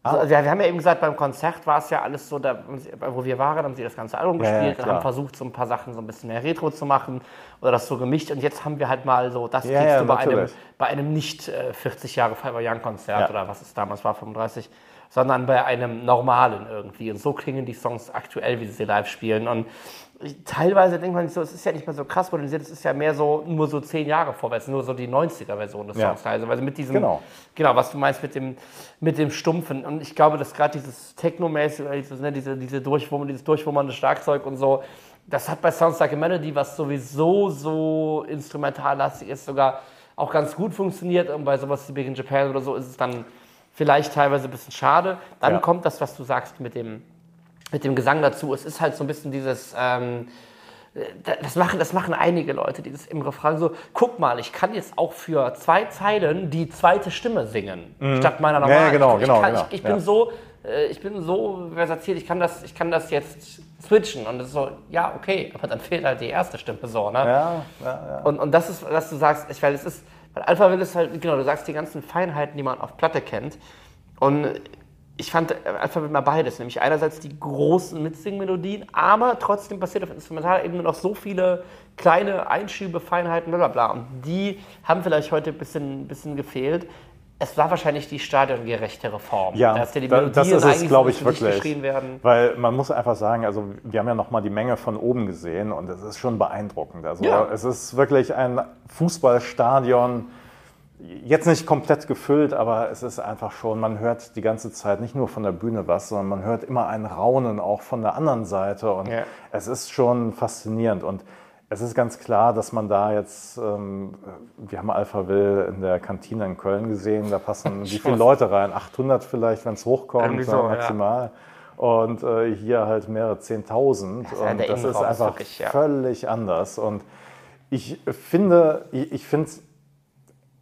[0.02, 2.38] So also wir, wir haben ja eben gesagt, beim Konzert war es ja alles so,
[2.38, 2.64] da,
[3.10, 5.44] wo wir waren, haben sie das ganze Album Ja, ja, gespielt und haben versucht, so
[5.44, 7.20] ein paar Sachen so ein bisschen mehr Retro zu machen
[7.60, 8.30] oder das so gemischt.
[8.30, 10.48] Und jetzt haben wir halt mal so, das Ja, kriegst ja, du bei einem,
[10.78, 13.30] bei einem nicht äh, 40 Jahre Fiverr Young Konzert Ja.
[13.30, 14.70] oder was es damals war, 35,
[15.10, 17.10] sondern bei einem normalen irgendwie.
[17.10, 19.48] Und so klingen die Songs aktuell, wie sie sie live spielen.
[19.48, 19.66] Und
[20.44, 22.84] teilweise denkt man sich so, es ist ja nicht mehr so krass modernisiert, es ist
[22.84, 26.08] ja mehr so, nur so 10 Jahre vorwärts, nur so die 90er-Version des Ja.
[26.16, 26.26] Songs.
[26.26, 27.22] Also, mit diesem, Genau.
[27.54, 28.56] genau, was du meinst mit dem,
[29.00, 29.84] mit dem Stumpfen.
[29.86, 34.44] Und ich glaube, dass gerade dieses Technomäßige, dieses, ne, diese, diese Durchwummern, dieses durchwummernde Schlagzeug
[34.44, 34.82] und so,
[35.26, 39.80] das hat bei Sounds Like a Melody, was sowieso so instrumentallastig ist, sogar
[40.16, 41.30] auch ganz gut funktioniert.
[41.30, 43.24] Und bei sowas wie Big in Japan oder so ist es dann
[43.72, 45.16] vielleicht teilweise ein bisschen schade.
[45.40, 45.58] Dann Ja.
[45.60, 47.02] kommt das, was du sagst mit dem,
[47.72, 48.52] mit dem Gesang dazu.
[48.54, 50.28] Es ist halt so ein bisschen dieses, ähm,
[51.42, 54.74] das machen, das machen einige Leute, die das im Refrain so, guck mal, ich kann
[54.74, 58.64] jetzt auch für zwei Zeilen die zweite Stimme singen, statt meiner Mhm.
[58.66, 58.86] Normalen.
[58.86, 60.00] ja, genau, ich, genau, kann, genau, ich, ich bin ja.
[60.00, 60.32] so,
[60.64, 64.48] äh, ich bin so versatil, ich kann das, ich kann das jetzt switchen und das
[64.48, 67.18] ist so, ja, okay, aber dann fehlt halt die erste Stimme so, ne?
[67.20, 68.20] ja, ja, ja.
[68.24, 70.02] Und, und das ist, was du sagst, ich, weil es ist,
[70.34, 73.20] weil Alpha Will ist halt, genau, du sagst die ganzen Feinheiten, die man auf Platte
[73.20, 73.58] kennt.
[74.18, 74.60] Und
[75.20, 80.82] ich fand einfach immer beides, nämlich einerseits die großen Mitsingmelodien, aber trotzdem passiert auf Instrumentalebene
[80.82, 81.62] noch so viele
[81.96, 83.90] kleine Einschübe, Feinheiten, bla bla bla.
[83.92, 86.88] Und die haben vielleicht heute ein bisschen, bisschen gefehlt.
[87.42, 89.54] Es war wahrscheinlich die stadiongerechtere Form.
[89.54, 91.54] Ja, dass die da- das ist es, eigentlich glaube ich, wirklich.
[91.54, 92.18] geschrien werden.
[92.22, 95.72] Weil man muss einfach sagen, also wir haben ja nochmal die Menge von oben gesehen
[95.72, 97.06] und es ist schon beeindruckend.
[97.06, 97.46] Also Ja.
[97.50, 100.26] es ist wirklich ein Fußballstadion,
[101.24, 105.14] jetzt nicht komplett gefüllt, aber es ist einfach schon, man hört die ganze Zeit nicht
[105.14, 108.44] nur von der Bühne was, sondern man hört immer ein Raunen auch von der anderen
[108.44, 109.22] Seite und Ja.
[109.52, 111.24] es ist schon faszinierend und
[111.72, 114.14] es ist ganz klar, dass man da jetzt, ähm,
[114.56, 118.50] wir haben Alpha Will in der Kantine in Köln gesehen, da passen wie viele Leute
[118.50, 118.72] rein?
[118.72, 120.62] 800 vielleicht, wenn es hochkommt, so, äh, ja.
[120.62, 121.30] maximal.
[121.76, 124.22] Und äh, hier halt mehrere 10.000.
[124.22, 125.70] ist ja und das ist Innenraum ist einfach wirklich, ja.
[125.70, 126.78] völlig anders.
[126.78, 127.02] Und
[127.70, 129.62] ich finde, ich, ich finde es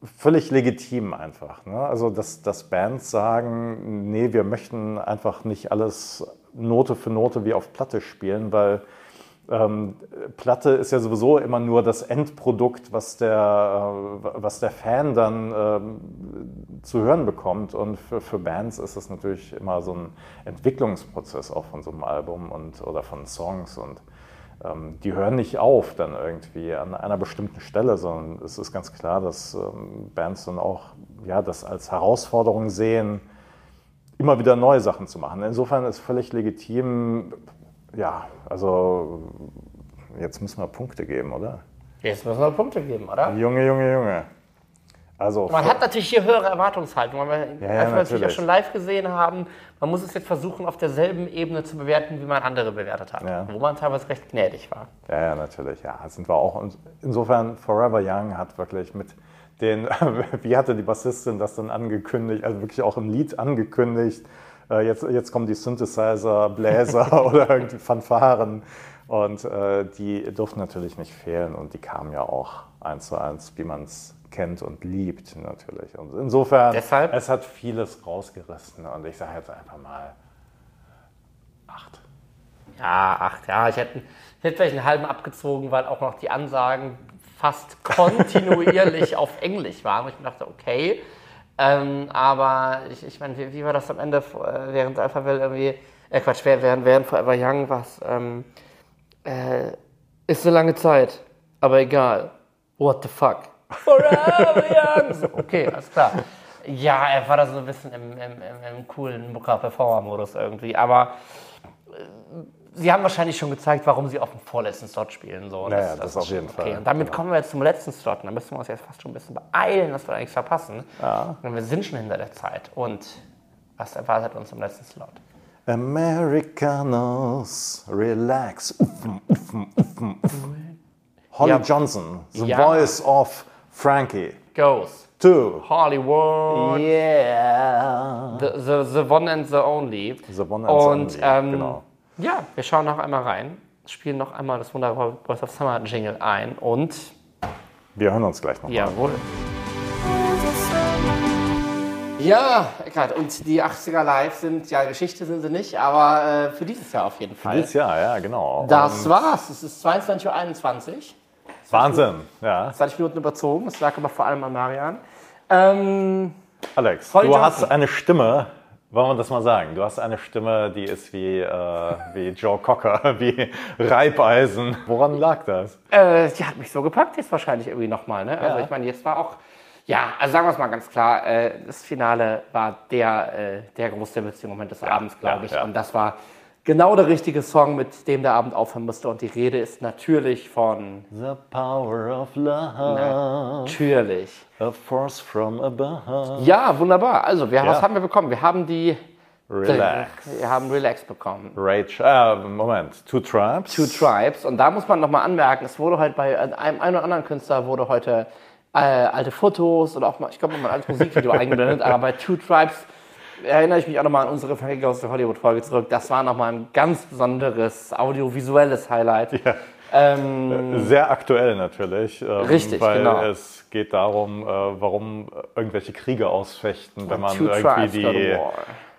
[0.03, 1.67] völlig legitim einfach.
[1.67, 1.79] Ne?
[1.79, 7.55] Also, dass, dass Bands sagen, nee, wir möchten einfach nicht alles Note für Note wie
[7.55, 8.83] auf Platte spielen, weil
[9.51, 9.97] ähm,
[10.37, 15.53] Platte ist ja sowieso immer nur das Endprodukt, was der, äh, was der Fan dann
[15.57, 17.75] ähm, zu hören bekommt.
[17.75, 20.13] Und für, für Bands ist es natürlich immer so ein
[20.45, 23.79] Entwicklungsprozess auch von so einem Album und, oder von Songs.
[23.79, 24.03] Und
[25.05, 29.21] die hören nicht auf dann irgendwie an einer bestimmten Stelle, sondern es ist ganz klar,
[29.21, 30.95] dass ähm, Bands dann auch
[31.25, 33.21] ja, das als Herausforderung sehen,
[34.19, 35.43] immer wieder neue Sachen zu machen.
[35.45, 37.35] Insofern ist völlig legitim,
[37.97, 39.31] ja, also
[40.19, 41.61] jetzt müssen wir Punkte geben, oder?
[42.03, 43.33] Jetzt müssen wir Punkte geben, oder?
[43.35, 44.25] Junge, Junge, Junge.
[45.19, 48.35] Also Man hat natürlich hier höhere Erwartungshaltung, weil wir ja, natürlich auch natürlich.
[48.35, 49.47] schon live gesehen haben.
[49.81, 53.25] Man muss es jetzt versuchen, auf derselben Ebene zu bewerten, wie man andere bewertet hat.
[53.25, 53.47] Ja.
[53.51, 54.87] Wo man teilweise recht gnädig war.
[55.09, 55.83] Ja, ja, natürlich.
[55.83, 56.55] Ja, sind wir auch.
[56.55, 59.09] Und insofern, Forever Young hat wirklich mit
[59.61, 59.89] den,
[60.43, 64.25] wie hatte die Bassistin das dann angekündigt, also wirklich auch im Lied angekündigt,
[64.71, 68.63] äh, jetzt, jetzt kommen die Synthesizer, Bläser oder irgendwie Fanfaren.
[69.09, 73.55] Und äh, die durften natürlich nicht fehlen und die kamen ja auch eins zu eins,
[73.57, 75.99] wie man es kennt und liebt natürlich.
[75.99, 77.13] Und insofern, Deshalb?
[77.13, 80.15] es hat vieles rausgerissen und ich sage jetzt einfach mal
[81.67, 82.01] acht.
[82.79, 83.69] Ja, acht, ja.
[83.69, 86.99] Ich hätte, ich hätte vielleicht einen halben abgezogen, weil auch noch die Ansagen
[87.39, 90.05] fast kontinuierlich auf Englisch waren.
[90.05, 91.01] Und ich mir dachte, okay.
[91.59, 95.39] Ähm, aber ich, ich meine, wie, wie war das am Ende, äh, während Alpha Will
[95.39, 95.75] irgendwie,
[96.11, 98.45] äh Quatsch, während, während Forever Young was, ähm,
[99.25, 99.73] äh,
[100.29, 101.21] ist eine lange Zeit,
[101.61, 102.31] aber egal.
[102.77, 103.58] What the fuck?
[103.71, 105.15] Forever Young!
[105.15, 106.13] So, okay, alles klar.
[106.67, 111.13] Ja, er war da so ein bisschen im, im, im, im coolen Booker-Performer-Modus irgendwie, aber
[112.75, 115.51] Sie haben wahrscheinlich schon gezeigt, warum Sie auf dem vorletzten Slot spielen.
[115.51, 115.65] So.
[115.65, 116.77] Und Ja, ja, das auf jeden Fall, Okay.
[116.77, 117.17] Und damit genau.
[117.17, 118.19] kommen wir jetzt zum letzten Slot.
[118.21, 120.33] Und da müssen wir uns jetzt fast schon ein bisschen beeilen, dass wir da nichts
[120.35, 120.85] verpassen.
[121.43, 122.71] Und wir sind schon hinter der Zeit.
[122.75, 123.07] Und
[123.77, 125.09] was erwartet uns im letzten Slot?
[125.67, 128.75] Americanos, relax.
[128.79, 130.85] Uffen, uffen, uffen, uffen.
[131.33, 131.59] Holly Ja.
[131.59, 132.57] Johnson, the Ja.
[132.65, 134.35] voice of Frankie.
[134.55, 135.07] Goes.
[135.19, 135.63] Two.
[135.69, 136.81] Hollywood.
[136.81, 138.37] Yeah.
[138.39, 140.21] The, the, the one and the only.
[140.31, 141.83] The one and the Und only, ähm, genau.
[142.19, 146.17] ja, wir schauen noch einmal rein, spielen noch einmal das wunderbare Boys of Summer Jingle
[146.21, 146.95] ein und
[147.97, 148.73] Wir hören uns gleich nochmal.
[148.73, 149.11] Jawohl.
[152.21, 156.65] Ja, Eckart, und die 80er Live sind, ja, Geschichte sind sie nicht, aber äh, für
[156.65, 157.57] dieses Jahr auf jeden Fall.
[157.57, 158.67] Dieses Jahr, ja, genau.
[158.69, 159.51] Das Und war's.
[159.51, 160.95] Es ist 22.21 Uhr.
[161.71, 162.73] Wahnsinn, ja.
[162.73, 163.67] 20 Minuten überzogen.
[163.67, 164.99] Das lag aber vor allem an Marian.
[165.51, 166.35] Ähm,
[166.77, 167.47] Alex, Holly du Johnson.
[167.47, 168.47] hast eine Stimme,
[168.91, 172.59] wollen wir das mal sagen, du hast eine Stimme, die ist wie, äh, wie Joe
[172.59, 174.77] Cocker, wie Reibeisen.
[174.87, 175.79] Woran lag das?
[175.91, 178.25] äh, die hat mich so gepackt jetzt wahrscheinlich irgendwie nochmal.
[178.25, 178.39] Ne?
[178.39, 178.65] Also Ja.
[178.65, 179.37] ich meine, jetzt war auch,
[179.87, 183.91] ja, also sagen wir es mal ganz klar, äh, das Finale war der, äh, der
[183.91, 185.51] große Beziehungsmoment des Abends, glaube ja, ich.
[185.53, 185.63] ja.
[185.65, 186.17] Und das war
[186.69, 189.09] genau der richtige Song, mit dem der Abend aufhören musste.
[189.09, 196.43] Und die Rede ist natürlich von, The power of love, natürlich, a force from above.
[196.43, 197.25] Ja, wunderbar.
[197.25, 197.83] Also, wir, was Ja.
[197.83, 198.29] haben wir bekommen?
[198.29, 198.97] Wir haben die.
[199.51, 200.11] Relax.
[200.39, 201.53] Wir haben Relax bekommen.
[201.57, 203.75] Rage, äh, Moment, Two Tribes.
[203.75, 204.45] Two Tribes.
[204.45, 207.65] Und da muss man nochmal anmerken, es wurde halt bei einem einen oder anderen Künstler
[207.65, 208.27] wurde heute
[208.75, 211.81] äh, alte Fotos oder auch mal, ich glaube, mal ein altes Musikvideo eingeblendet.
[211.81, 212.85] Aber bei Two Tribes
[213.45, 215.87] erinnere ich mich auch nochmal an unsere Vergleich aus der Hollywood-Folge zurück.
[215.91, 219.45] Das war nochmal ein ganz besonderes audiovisuelles Highlight.
[219.45, 219.55] Ja.
[219.93, 222.21] Ähm, Sehr aktuell natürlich.
[222.21, 223.23] ähm, Richtig, weil genau.
[223.23, 228.37] es geht darum, äh, warum irgendwelche Kriege ausfechten, wenn man irgendwie die.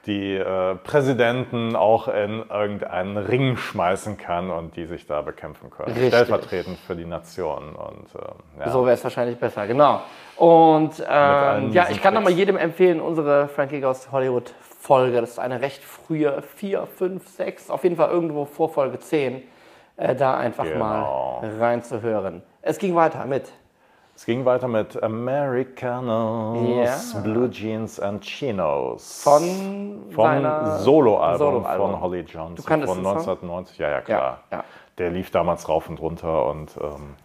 [0.06, 5.92] Die äh, Präsidenten auch in irgendeinen Ring schmeißen kann und die sich da bekämpfen können.
[5.92, 6.08] Richtig.
[6.08, 7.76] Stellvertretend für die Nation.
[7.76, 8.70] Und, ähm, ja.
[8.70, 10.02] So wäre es wahrscheinlich besser, genau.
[10.38, 15.20] Und ähm, ja, ich kann nochmal jedem empfehlen, unsere Frankie Goes Hollywood Folge.
[15.20, 19.44] Das ist eine recht frühe 4, 5, 6, auf jeden Fall irgendwo vor Folge 10.
[19.98, 21.42] Äh, da einfach Genau.
[21.42, 22.42] mal reinzuhören.
[22.62, 23.52] Es ging weiter mit.
[24.20, 27.20] Es ging weiter mit Americanos, Ja.
[27.22, 29.24] Blue Jeans and Chinos.
[29.24, 31.92] Von Vom seiner Soloalbum Soloalbum.
[31.92, 32.98] von Holly Johnson Du von den Song?
[32.98, 33.78] 1990.
[33.78, 34.40] Ja, ja, klar.
[34.52, 34.64] Ja, ja.
[34.98, 37.16] Der lief damals rauf und runter und ähm,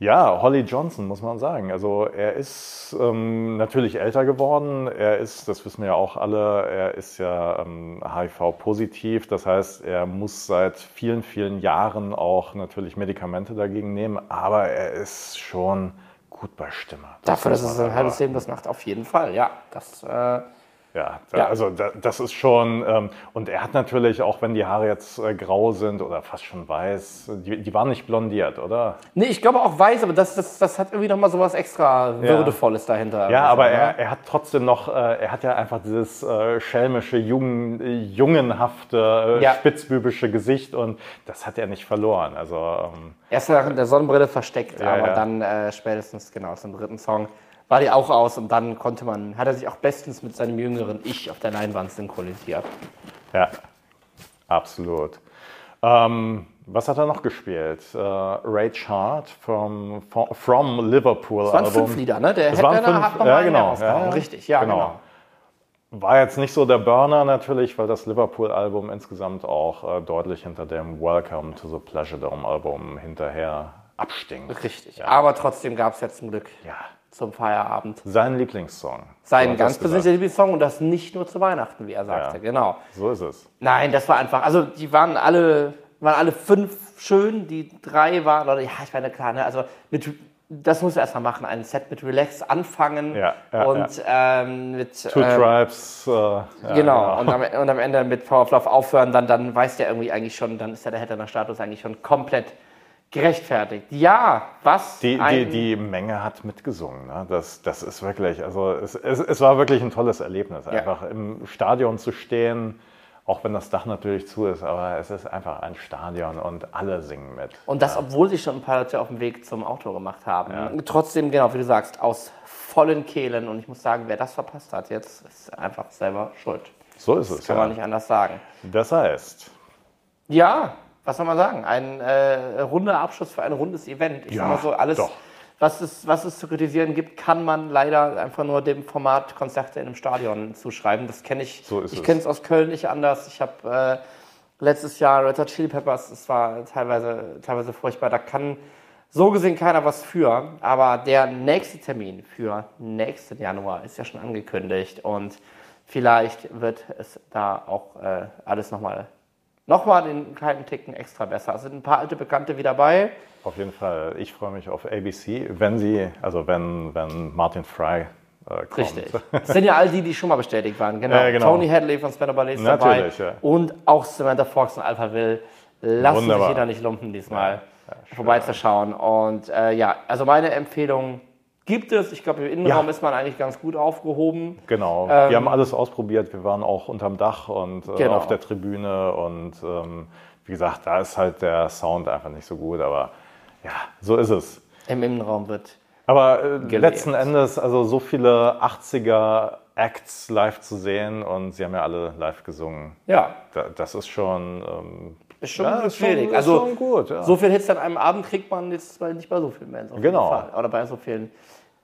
[0.00, 1.70] ja, Holly Johnson muss man sagen.
[1.70, 4.88] Also er ist ähm, natürlich älter geworden.
[4.88, 9.28] Er ist, das wissen wir ja auch alle, er ist ja ähm, HIV-positiv.
[9.28, 14.18] Das heißt, er muss seit vielen, vielen Jahren auch natürlich Medikamente dagegen nehmen.
[14.30, 15.92] Aber er ist schon
[16.30, 17.06] gut bei Stimme.
[17.22, 19.34] Dafür, dass es ein halbes Leben das macht, auf jeden Fall.
[19.34, 20.02] Ja, das.
[20.02, 20.40] Äh,
[20.92, 21.46] Ja, Ja.
[21.46, 25.18] also da, das ist schon, ähm, und er hat natürlich, auch wenn die Haare jetzt
[25.20, 28.96] äh, grau sind oder fast schon weiß, die, die waren nicht blondiert, oder?
[29.14, 32.20] nee, ich glaube auch weiß, aber das, das, das hat irgendwie nochmal so was extra
[32.20, 33.30] Würdevolles dahinter.
[33.30, 33.70] Ja, aber ne?
[33.70, 38.02] er, er hat trotzdem noch, äh, er hat ja einfach dieses äh, schelmische, jungen, äh,
[38.12, 39.54] jungenhafte, äh, Ja.
[39.54, 42.36] spitzbübische Gesicht und das hat er nicht verloren.
[42.36, 45.14] Also ähm, Erst in der Sonnenbrille versteckt, Ja, aber ja.
[45.14, 47.28] dann äh, spätestens, genau, zum dritten Song
[47.70, 50.58] war die auch aus und dann konnte man, hat er sich auch bestens mit seinem
[50.58, 52.64] jüngeren Ich auf der Leinwand synchronisiert.
[53.32, 53.48] ja,
[54.48, 55.18] absolut.
[55.82, 57.82] Ähm, was hat er noch gespielt?
[57.94, 60.02] Äh, Ray Chart from,
[60.32, 61.46] from Liverpool.
[61.46, 61.86] Es waren Album.
[61.86, 62.34] fünf Lieder, ne?
[62.34, 64.10] Der Es waren fünf- hat noch ja, genau, ja.
[64.10, 64.74] Richtig, ja, Genau.
[64.76, 65.00] genau.
[65.92, 70.64] War jetzt nicht so der Burner natürlich, weil das Liverpool-Album insgesamt auch äh, deutlich hinter
[70.66, 74.62] dem Welcome to the Pleasure Dome-Album hinterher abstinkt.
[74.62, 74.98] Richtig.
[74.98, 75.06] Ja.
[75.06, 76.74] Aber trotzdem gab es ja zum Glück Ja.
[77.10, 79.02] Zum Feierabend Sein Lieblingssong.
[79.30, 80.04] hat ganz er's persönlichen gesagt.
[80.06, 82.36] Lieblingssong und das nicht nur zu Weihnachten, wie er sagte.
[82.36, 82.42] Ja.
[82.42, 82.76] Genau.
[82.92, 83.48] So ist es.
[83.58, 88.48] Nein, das war einfach, also die waren alle, waren alle fünf schön, die drei waren,
[88.48, 90.08] oder ja, ich meine, klar, ne, also mit,
[90.48, 95.02] das musst du erstmal machen, ein Set mit Relax anfangen Ja, ja, und Ähm, mit
[95.10, 96.06] Two ähm, Tribes.
[96.06, 99.54] Äh, ja, Genau, Und, am, und am Ende mit Power of Love aufhören, dann, dann
[99.54, 102.52] weiß der irgendwie eigentlich schon, dann ist ja der Headliner-Status eigentlich schon komplett
[103.10, 103.86] gerechtfertigt.
[103.90, 105.00] Ja, was?
[105.00, 107.08] Die, die, die Menge hat mitgesungen.
[107.08, 107.26] Ne?
[107.28, 111.46] Das, das ist wirklich, also es, es, es war wirklich ein tolles Erlebnis, einfach im
[111.46, 112.78] Stadion zu stehen,
[113.26, 117.02] auch wenn das Dach natürlich zu ist, aber es ist einfach ein Stadion und alle
[117.02, 117.50] singen mit.
[117.66, 120.82] Und das, obwohl sich schon ein paar Leute auf dem Weg zum Auto gemacht haben.
[120.84, 123.48] Trotzdem, genau, wie du sagst, aus vollen Kehlen.
[123.48, 126.62] Und ich muss sagen, wer das verpasst hat jetzt, ist einfach selber schuld.
[126.96, 127.46] So ist es.
[127.46, 127.62] Kann ja.
[127.62, 128.40] man nicht anders sagen.
[128.62, 129.50] Das heißt,
[130.28, 130.74] Ja,
[131.10, 131.64] was soll man sagen?
[131.64, 134.26] Ein äh, runder Abschluss für ein rundes Event.
[134.26, 135.10] Ich Ja, sag mal so, alles, doch.
[135.58, 139.80] was es, was es zu kritisieren gibt, kann man leider einfach nur dem Format Konzerte
[139.80, 141.08] in einem Stadion zuschreiben.
[141.08, 141.64] Das kenne ich.
[141.66, 142.04] So ist ich es.
[142.04, 143.26] kenne es aus Köln nicht anders.
[143.26, 148.08] Ich habe äh, letztes Jahr Red Hot Chili Peppers, das war teilweise, teilweise furchtbar.
[148.08, 148.56] Da kann
[149.10, 150.50] so gesehen keiner was für.
[150.60, 155.04] Aber der nächste Termin für nächsten Januar ist ja schon angekündigt.
[155.04, 155.40] Und
[155.86, 159.08] vielleicht wird es da auch äh, alles nochmal
[159.70, 161.54] nochmal den kleinen Ticken extra besser.
[161.54, 163.10] Es sind ein paar alte Bekannte wieder dabei.
[163.44, 168.00] auf jeden Fall, ich freue mich auf ABC, wenn sie, also wenn, wenn Martin Fry
[168.00, 168.06] äh,
[168.66, 168.76] kommt.
[168.76, 169.12] Richtig.
[169.32, 171.00] Das sind ja all die, die schon mal bestätigt waren.
[171.00, 171.14] Genau.
[171.14, 171.52] Ja, genau.
[171.52, 172.96] Tony Hadley von Spender Ballet ist dabei.
[172.96, 173.34] Natürlich, ja.
[173.40, 175.40] Und auch Samantha Fox und Alpha Will
[175.80, 176.48] lassen Wunderbar.
[176.48, 178.16] sich jeder nicht lumpen diesmal schön.
[178.16, 178.92] vorbeizuschauen.
[178.92, 181.20] Und äh, ja, also meine Empfehlung
[181.66, 182.12] gibt es.
[182.12, 182.90] Ich glaube, im Innenraum Ja.
[182.90, 184.58] ist man eigentlich ganz gut aufgehoben.
[184.66, 186.32] Genau, Ähm, wir haben alles ausprobiert.
[186.32, 188.16] Wir waren auch unterm Dach und äh, Genau.
[188.16, 190.06] auf der Tribüne und ähm,
[190.44, 193.10] wie gesagt, da ist halt der Sound einfach nicht so gut, aber
[193.62, 194.62] ja, so ist es.
[194.88, 195.76] Im Innenraum wird.
[196.06, 201.74] Aber äh, letzten Endes, also so viele 80er Acts live zu sehen und sie haben
[201.74, 202.96] ja alle live gesungen.
[203.06, 206.32] Ja, Da, das ist schon, ähm, ist schon ja, ist schon, befriedigend.
[206.32, 207.10] ist Also schon gut.
[207.10, 207.22] Ja.
[207.22, 209.92] So viel Hits an einem Abend kriegt man jetzt nicht bei so vielen Bands.
[210.00, 210.44] Genau.
[210.56, 211.30] Oder bei so vielen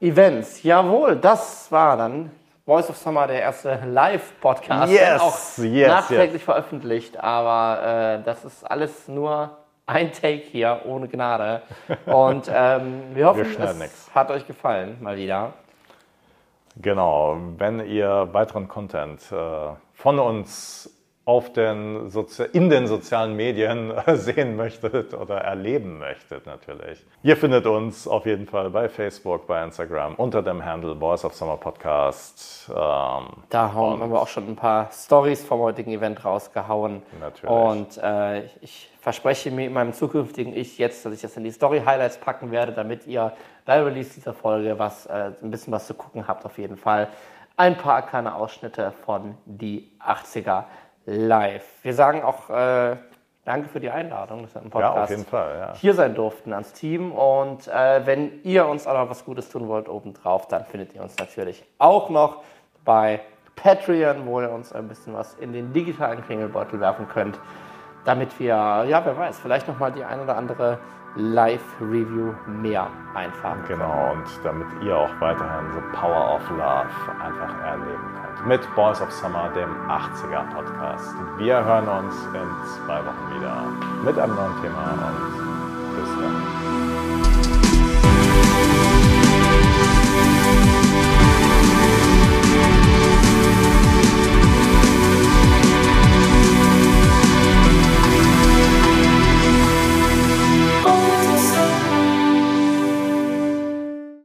[0.01, 0.63] Events.
[0.63, 2.31] Jawohl, das war dann
[2.67, 4.93] Voice of Summer, der erste Live-Podcast.
[4.93, 6.43] Yes, auch yes, nachträglich yes.
[6.43, 7.19] veröffentlicht.
[7.23, 11.63] Aber äh, das ist alles nur ein Take hier, ohne Gnade.
[12.07, 14.11] Und ähm, wir hoffen, Wir es nix.
[14.15, 15.53] hat euch gefallen, mal wieder.
[16.83, 19.37] Genau, wenn ihr weiteren Content äh,
[19.95, 20.91] von uns
[21.27, 27.05] auf den Sozi in den sozialen Medien sehen möchtet oder erleben möchtet natürlich.
[27.24, 31.35] Ihr findet uns auf jeden Fall bei Facebook, bei Instagram unter dem Handle Voice of
[31.35, 32.70] Summer Podcast.
[32.70, 37.03] Ähm, Da haben wir auch schon ein paar Stories vom heutigen Event rausgehauen.
[37.20, 37.51] Natürlich.
[37.51, 42.18] Und äh, ich verspreche mir meinem zukünftigen Ich jetzt, dass ich das in die Story-Highlights
[42.18, 43.33] packen werde, damit ihr
[43.64, 47.09] bei Release dieser Folge was, äh, ein bisschen was zu gucken habt auf jeden Fall.
[47.57, 50.64] ein paar kleine Ausschnitte von die 80er
[51.07, 51.65] live.
[51.83, 52.97] Wir sagen auch äh,
[53.45, 55.59] danke für die Einladung, dass wir im Podcast Ja, auf jeden Fall.
[55.59, 55.75] Ja.
[55.75, 57.13] hier sein durften ans Team.
[57.13, 61.03] Und äh, wenn ihr uns auch noch was Gutes tun wollt obendrauf, dann findet ihr
[61.03, 62.43] uns natürlich auch noch
[62.85, 63.21] bei
[63.55, 67.39] Patreon, wo ihr uns ein bisschen was in den digitalen Klingelbeutel werfen könnt,
[68.05, 70.79] damit wir, ja, wer weiß, vielleicht nochmal die ein oder andere
[71.17, 73.65] Live-Review mehr einfahren.
[73.67, 76.91] Genau, und damit ihr auch weiterhin The Power of Love
[77.25, 81.14] einfach erleben könnt mit Boys of Summer, dem 80er Podcast.
[81.39, 82.49] Wir hören uns in
[82.84, 83.64] zwei Wochen wieder
[84.05, 86.56] mit einem neuen Thema und bis dann.